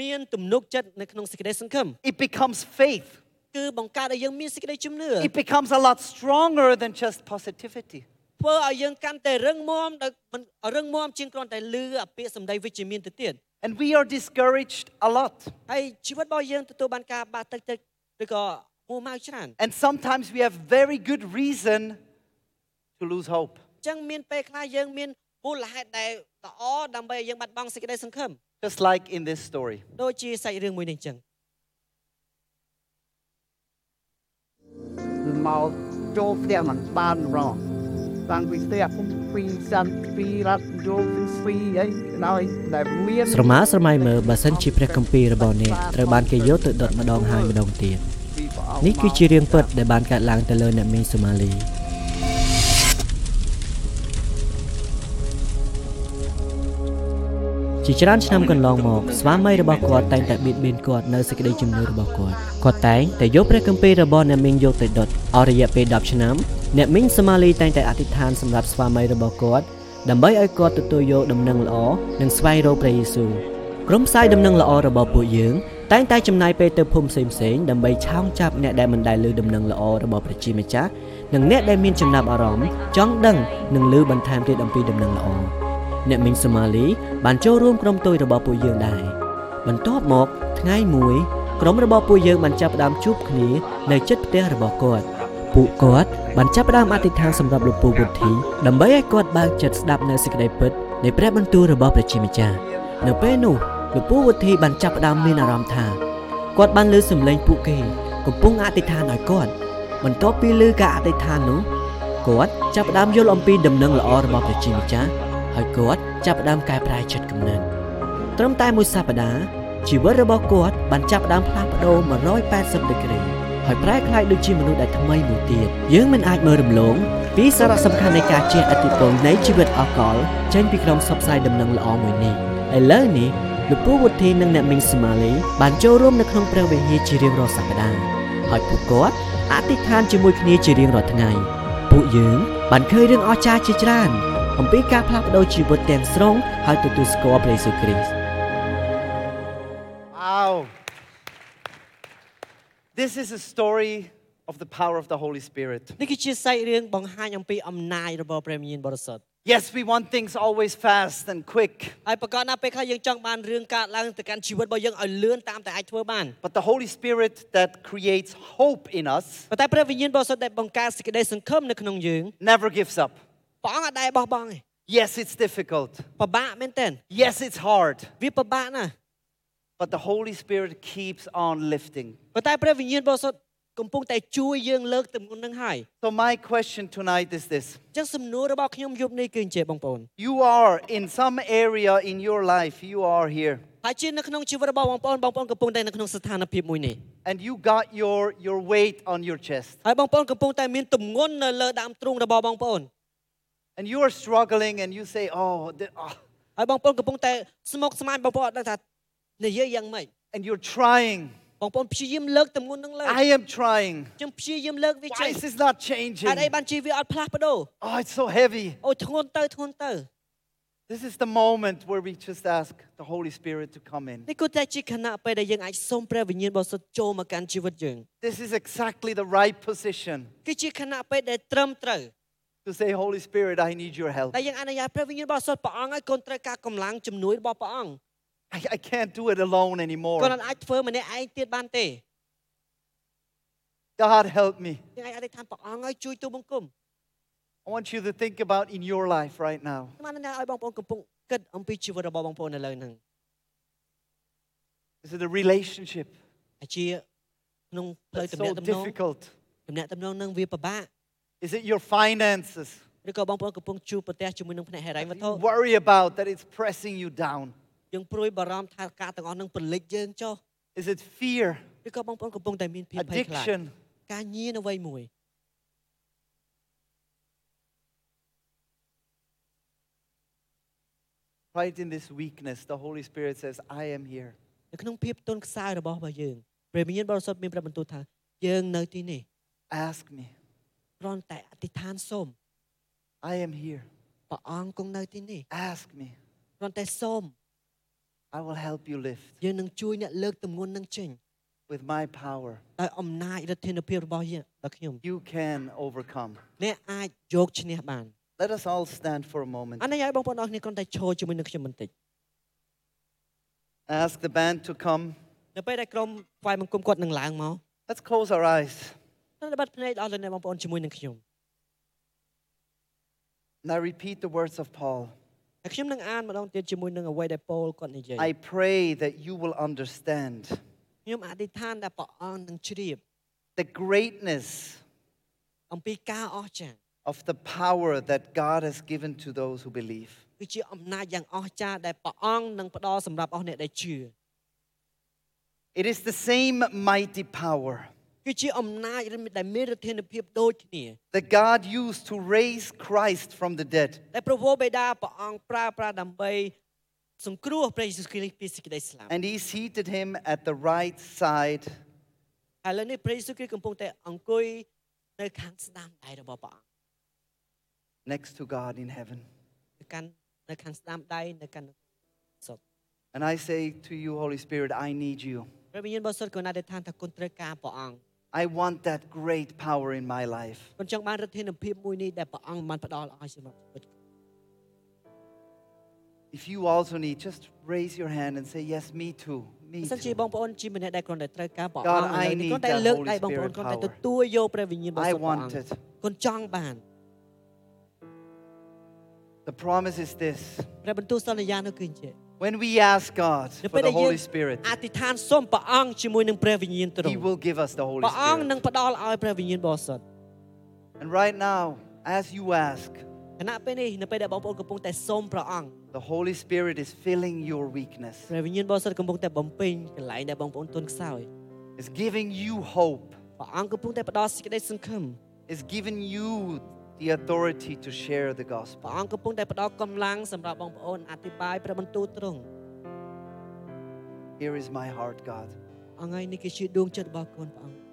[0.00, 3.08] មានទំនុកចិត្តនៅក្នុងសេចក្តីសង្ឃឹម It becomes faith.
[3.56, 8.00] គឺបង្កើតឲ្យយើងមានសេចក្តីជំនឿ It becomes a lot stronger than just positivity.
[8.42, 10.42] ធ្វើឲ្យយើងកាន់តែរឹងមាំដោយមិន
[10.76, 13.32] រឹងមាំជាងគ្រាន់តែលឺអាពាក្យសម្ដីវិជ្ជមានទៅទៀត
[13.64, 15.36] And we are discouraged a lot.
[15.72, 17.78] ហើយជីវិតរបស់យើងទទួលបានការបាក់ទឹកទឹក
[18.24, 18.44] ឬក៏
[18.90, 21.80] មួម៉ៅច្រើន And sometimes we have very good reason
[22.98, 23.54] to lose hope.
[23.60, 25.10] អញ្ចឹងមានពេលខ្លះយើងមាន
[25.46, 26.10] មូលហេតុដែល
[26.46, 26.62] ល្អ
[26.96, 28.30] ដើម្បីឲ្យយើងបាត់បង់សេចក្តីសង្ឃឹម
[28.66, 29.78] Just like in this story.
[30.02, 31.16] ដូចជាសាច់រឿងមួយនេះអញ្ចឹង
[35.46, 35.68] មក
[36.18, 37.54] ចូលផ្ទះមិនបានរង
[38.30, 41.86] តាំងពីផ្ទះខ្ញុំពីសាន់ពីរ៉ាត់យកពីស្វីអី
[42.26, 42.40] ដោយ
[42.74, 47.98] ដែលមានស្រមើស្រមៃមើលបើសិនជាព្រះគម្ពីររបស់អ្នកត្រូវបានគេយកទៅដុតម្ដងហើយម្ដងទៀត
[48.36, 51.52] ពីព្រះអង្គនេះគឺជារឿងពិតដែលបានកើតឡើងទៅលើអ្នកមីងសូម៉ាលី
[57.88, 66.34] ជាច្រើនឆ្នាំកន្លងមកស្វាមីរបស់គាត់តែងតែបៀតបៀនគាត់នៅសេចក្តីជំនឿរបស់គាត់គាត់តែងតែយកព្រះគម្ពីររបស់អ្នកមីងយកទៅដុតអស់រយៈពេល10ឆ្នាំ
[66.76, 69.64] អ្នកមីងសូម៉ាលីតែងតែអធិដ្ឋានសម្រាប់ស្វាមីរបស់គាត់
[70.10, 71.76] ដើម្បីឲ្យគាត់ទទួលយកដំណឹងល្អ
[72.20, 73.30] និងស្វែងរកព្រះយេស៊ូវ
[73.88, 75.54] ក្រុមផ្សាយដំណឹងល្អរបស់ពួកយើង
[75.92, 80.90] តែងតែចំណាយពេលទៅភូមិផ្សេងៗដើម្បីឆោមចាប់អ្នកដែលមិនដែលឮដំណឹងល្អរបស់ព្រះជាម្ចាស់
[81.34, 83.36] និងអ្នកដែលមានចំណាប់អារម្មណ៍ចង់ដឹង
[83.74, 85.65] និងឮបន្ថែមទៀតអំពីដំណឹងល្អ
[86.10, 86.86] អ្នកមីងសូម៉ាលី
[87.24, 89.02] បានចូលរួមក្រុមតូចរបស់ពួកយើងដែរ
[89.66, 90.26] បន្ទាប់មក
[90.60, 91.16] ថ្ងៃមួយ
[91.60, 93.48] ក្រុមរបស់ពួកយើងបានចាប់ផ្ដើមជួបគ្នា
[93.90, 95.04] នៅជិតផ្ទះរបស់គាត់
[95.54, 98.30] ពួកគាត់បានចាប់ផ្ដើមអធិដ្ឋានសម្រាប់លោកពូវុធី
[98.66, 100.72] ដើម្បីឲ្យគាត់បើកចិត្តស្ដាប់នៅសេចក្តីពិត
[101.04, 102.56] នៃព្រះបន្ទូលរបស់ព្រះជាម្ចាស់
[103.06, 103.56] នៅពេលនោះ
[103.94, 105.86] លោកពូវុធីបានចាប់ផ្ដើមមានអារម្មណ៍ថា
[106.58, 107.78] គាត់បានលើសំឡេងពួកគេ
[108.26, 109.50] កំពុងអធិដ្ឋានឲ្យគាត់
[110.04, 111.60] បន្ទាប់ពីលើការអធិដ្ឋាននោះ
[112.26, 115.08] គាត់ចាប់ផ្ដើមយល់អំពីដំណឹងល្អរបស់ព្រះជាម្ចាស់
[115.56, 117.60] ហើយគាត់ចាប់ផ្ដើមកែប្រែចិត្តគំនិត
[118.38, 119.40] ត្រឹមតែមួយសប្តាហ៍
[119.88, 121.96] ជីវិតរបស់គាត់បានចាប់ផ្ដើមផ្លាស់ប្ដូរ
[122.42, 123.20] 180ដឺក្រេ
[123.66, 126.96] ហើយប្រែក្លាយដូចជាមនុស្សដែលថ្មីមួយទៀតយើងមិនអាចមើលរំលង
[127.36, 130.16] ពីសារៈសំខាន់នៃការជះឥទ្ធិពលនៃជីវិតអកល
[130.54, 132.34] ចេញពីក្រុមផ្សព្វផ្សាយដំណឹងល្អមួយនេះ
[132.76, 133.28] ឥឡូវនេះ
[133.70, 138.00] លោកពូវុធីនិងអ្នកមីងស្មាលីបានចូលរួមនៅក្នុងព្រះវិហារជារៀងរាល់សប្តាហ៍
[138.48, 139.14] ហើយពួកគាត់
[139.52, 141.30] អធិដ្ឋានជាមួយគ្នាជារៀងរាល់ថ្ងៃ
[141.90, 142.38] ពួកយើង
[142.70, 144.10] បានឃើញរឿងអស្ចារ្យជាច្រើន
[144.59, 146.35] អំពីការផ្លាស់ប្ដូរជីវិតទាំងស្រុង
[146.65, 148.11] ហើយទទួលស្គាល់ព្រះយេស៊ូវគ្រីស្ទ
[150.23, 150.51] Wow.
[153.01, 153.93] This is a story
[154.51, 155.83] of the power of the Holy Spirit.
[156.01, 161.75] នេះគឺជាសាច់រឿងបង្ហាញអំពីអំណាចរបស់ព្រះវិញ្ញាណបរិសុទ្ធ Yes, we want things always fast and quick,
[162.07, 173.11] ហើយប្រកាសណាពេលខ្លះយើងចង់បានរឿងកើតឡើងទៅកាន់ជីវិតរបស់យើងឲ្យលឿនតាមតែអាចធ្វើបាន but the Holy Spirit that creates hope in us ប៉ុន្តែព្រះវិញ្ញាណបរិសុទ្ធដែលបង្កើតសេចក្តីសង្ឃឹមនៅក្នុងយើង never gives up.
[173.65, 174.57] ព្រះអង្គអត់ដែលបោះបង់ទេ
[174.97, 175.91] Yes, it's difficult.
[176.21, 176.91] ពិបាកមែនទែន
[177.23, 177.97] Yes, it's hard.
[178.23, 178.91] វាពិបាកណាស់
[179.81, 182.07] But the Holy Spirit keeps on lifting.
[182.35, 183.37] ប៉ុន្តែព្រះវិញ្ញាណបរិសុទ្ធ
[183.79, 192.75] កំពុងតែជួយយើងលើកទម្ងន់នឹងហើយ So, my question tonight is this អញ្ចឹងសំណួររបស់ខ្ញុំយប់នេះគឺអញ្ចេះបងប្អូន You are in some area in your life,
[192.91, 196.95] you are here, ហើយជានៅក្នុងជីវិតរបស់បងប្អូនបងប្អូនកំពុងតែនៅក្នុងស្ថានភាពមួយនេះ
[197.29, 202.81] and you got your, your weight on your chest, ហើយបងប្អូនកំពុងតែមានទម្ងន់នៅលើដើមទ្រូងរបស់បងប្អូន
[203.77, 206.13] and you are struggling, and you say, Oh, the, oh,
[206.57, 207.31] ហើយបងប្អូនកំពុងតែ
[207.73, 208.75] ស្មុគស្មាញបងប្អូនអត់ដឹងថា
[209.45, 211.21] និយាយយ៉ាងម៉េច and you're trying.
[211.61, 213.95] បងប្អូនព្យាយាមលើកទម្ងន់នឹងលើក I am trying.
[214.19, 216.29] ខ្ញុំព្យាយាមលើកវាចេ Why ញ is this not ហេ changing?
[216.29, 218.67] តុអីបានជីវាអត់ផ្លាស់ប្ដូរ Oh, it's so heavy.
[218.87, 219.91] អូធ្ងន់ទៅធ្ងន់ទៅ
[220.93, 224.19] This is the moment where we just ask the Holy Spirit to come in.
[224.29, 232.01] នេះគឺតែជាខណៈពេលដែលយើងអាចសូមព្រះវិញ្ញាណបរិសុទ្ធចូលមកកាន់ជីវិតយើង This is exactly the right position គឺជាខណៈពេលដែលត្រឹមត្រូវ
[232.67, 234.31] to say, Holy Spirit, I need your help.
[234.37, 237.93] តែយើងអនុញ្ញាតព្រះវិញ្ញាណបរិសុទ្ធព្រះអង្គឲ្យកូនត្រូវការកម្លាំងជំនួយរបស់ព្រះអង្គ
[238.57, 240.19] I, I can't do it alone កូន anymore.
[240.23, 241.85] អត់អាចធ្វើម្នាក់ឯងទៀតបានទេ
[244.03, 244.73] God, help me.
[244.97, 246.63] យើងអាចអធិដ្ឋានព្រះអង្គឲ្យជួយទូលបង្គំ
[247.67, 249.81] I want you to think about in your life right now.
[249.89, 250.99] ខ្ញុំអនុញ្ញាតឲ្យបងប្អូនកំពុង
[251.31, 252.93] គិតអំពីជីវិតរបស់បងប្អូននៅលើហ្នឹង
[255.05, 256.07] Is it a relationship
[256.61, 256.85] អាចជា
[257.71, 259.19] ក្នុងផ្លូវ that's ទំនាក់ so ទំនង difficult?
[259.67, 260.85] ទំនាក់ទំនងនឹងវាពិបាក
[261.45, 262.69] Is it your finances
[263.09, 267.45] ឬក៏បងប្អូនកំពុងជួបប្រទះជាមួយនឹងផ្នែកហិរញ្ញវត្ថុ you worry about that it's pressing you down?
[267.93, 270.33] យើងព្រួយបារម្ភថាការទាំងអស់នឹងពលិចយើងចុះ
[270.81, 271.47] Is it fear,
[271.87, 273.59] ឬក៏បងប្អូនកំពុងតែមានភាពភ័យខ្លាច addiction?
[274.13, 275.01] ការញៀនអ្វីមួយ
[281.53, 284.31] Right in this weakness, the Holy Spirit says, I am here.
[284.73, 286.35] នៅក្នុងភាពទន់ខ្សោយរបស់របស់យើង
[286.73, 288.01] ព្រះវិញ្ញាណបរិសុទ្ធមានប្រាប់បន្ទូលថា
[288.45, 289.21] យើងនៅទីនេះ
[289.87, 290.25] Ask me.
[290.99, 292.27] គ្រាន់តែអធិដ្ឋានសូម
[293.33, 293.81] I am here.
[294.29, 296.07] ព្រះអង្គគង់នៅទីនេះ Ask me.
[296.59, 297.23] គ្រាន់តែសូម
[298.37, 299.23] I will help you lift.
[299.43, 301.09] យើងនឹងជួយអ្នកលើកទម្ងន់នឹងចេញ
[301.73, 306.31] with my power, ដោយអំណាចឫទ្ធានុភាពរបស់យើងដល់ខ្ញុំ you can overcome.
[306.63, 308.05] អ្នកអាចយកឈ្នះបាន
[308.41, 309.77] Let us all stand for a moment.
[309.83, 311.89] អនុញ្ញាតឲ្យបងប្អូនអរគ្នាគ្រាន់តែឈរជាមួយនឹងខ្ញុំបន្តិច
[314.03, 315.03] Ask the band to come.
[315.57, 316.09] នៅពេលដែលក្រុម
[316.41, 317.53] ថ្វាយបង្គំគាត់នឹងឡើងមក
[317.89, 318.75] Let's close our eyes.
[319.45, 321.15] នៅបិទភ្នែកដល់លោកអ្នកបងប្អូនជាមួយនឹងខ្ញុំ
[323.63, 325.01] And I repeat the words of Paul.
[325.63, 330.41] ហើយខ្ញុំនឹងអានម្ដងទៀតជាមួយនឹងអ្វីដែលប៉ូលគាត់និយាយ I pray that you will understand
[331.05, 332.97] ខ្ញុំអធិដ្ឋានដែលព្រះអង្គនឹងជ្រាប
[333.59, 334.47] the greatness
[335.73, 336.77] អំពីការអស្ចារ្យ
[337.11, 340.11] of the power that God has given to those who believe.
[340.39, 343.95] គឺជាអំណាចយ៉ាងអស្ចារ្យដែលព្រះអង្គនឹងផ្ដល់សម្រាប់អស់អ្នកដែលជឿ
[345.81, 346.57] It is the same
[346.91, 347.75] mighty power
[348.25, 349.01] គឺជាអំណាច
[349.37, 350.85] ដែលមានឫទ្ធានុភាពដូចគ្នា
[351.17, 353.91] that God used to raise Christ from the dead.
[354.15, 356.31] ដែលព្រះវរបិតាព្រះអង្គប្រើប្រាស់ដើម្បី
[357.27, 361.63] សង្គ្រោះព្រះយេស៊ូវគ្រីស្ទពីសេចក្តីស្លាប់ And he seated him at the right side
[362.65, 364.45] ហើយឥឡូវនេះព្រះយេស៊ូវគ្រីស្ទកំពុងតែអង្គុយ
[365.21, 366.67] នៅខាងស្ដាំដៃរបស់ព្រះអង្គ
[368.13, 369.19] next to God in heaven.
[369.81, 370.07] នៅកាន់
[370.49, 371.67] នៅខាងស្ដាំដៃនៅកាន់
[372.47, 372.59] សុខ
[373.15, 375.37] And I say to you, Holy Spirit, I need you.
[375.73, 377.97] ព្រះវិញ្ញាណបរិសុទ្ធក៏ណាស់ដែលថាថាគុណត្រូវការព្រះអង្គ
[378.41, 380.59] I want that great power in my life.
[380.79, 383.83] គុណចង់បានឫទ្ធានុភាពមួយនេះដែលព្រះអង្គបានផ្ដល់ឲ្យសម្រាប់ជីវិត
[386.37, 387.41] If you also need, just
[387.73, 389.41] raise your hand and say, Yes, me too.
[389.73, 390.19] Me បើសិនជា too.
[390.19, 393.85] បងប្អូនជាម្នាក់ដែលគ្រាន់តែត្រូវការព្រះ God, អង្គឥឡូវ I នេះ need គ្រាន់តែ that លើក Holy ដៃបងប្អូន Spirit គ្រាន់តែ power.
[393.87, 395.67] ទទួលយកព្រះវិញ្ញាណបរិ I សុទ្ធព្រះអ want ង្គ it.
[396.03, 396.75] គុណចង់បាន
[399.49, 400.39] The promise is this
[400.83, 407.21] ព្រះបន្ទូលសន្យានោះគឺអញ្ចឹង when we ask God នៅ for ពេល the ដែលយើង Holy Spirit, អធិដ្ឋានសូមព្រះអង្គជាមួយនឹងព្រះវិញ្ញាណទ្រ He ង់
[407.25, 408.67] will give us the Holy ព្រះអង្គនឹង Spirit.
[408.67, 410.03] ផ្ដល់ឲ្យព្រះវិញ្ញាណបរិសុទ្ធ
[411.01, 411.63] And right now,
[412.17, 412.89] as you ask,
[413.39, 421.21] ខណៈពេលនេះនៅពេលដែលបងប្អូនកំពុងតែសូមព្រះអង្គ the Holy Spirit is filling your weakness, ព្រះវិញ្ញាណបរិសុទ្ធកំពុងតែបំពេញកន្លែងដែលបងប្អូនទន់ខ្សោយ
[421.81, 423.07] is giving you hope,
[423.39, 425.03] ព្រះអង្គកំពុងតែផ្ដល់សេចក្តីសង្ឃឹម
[425.53, 426.29] is giving you
[427.01, 428.87] the authority to share the ព្រះ gospel.
[428.99, 432.39] អង្គកំពុងតែផ្ដល់កម្លាំងសម្រាប់បងប្អូនអធិប្បាយព្រះបន្ទូលទ្រង់
[434.41, 435.49] Here is my heart, God.
[436.01, 437.84] អង្គហើយនេះគឺជាដួងចិត្តរបស់កូនព្រះអង្គ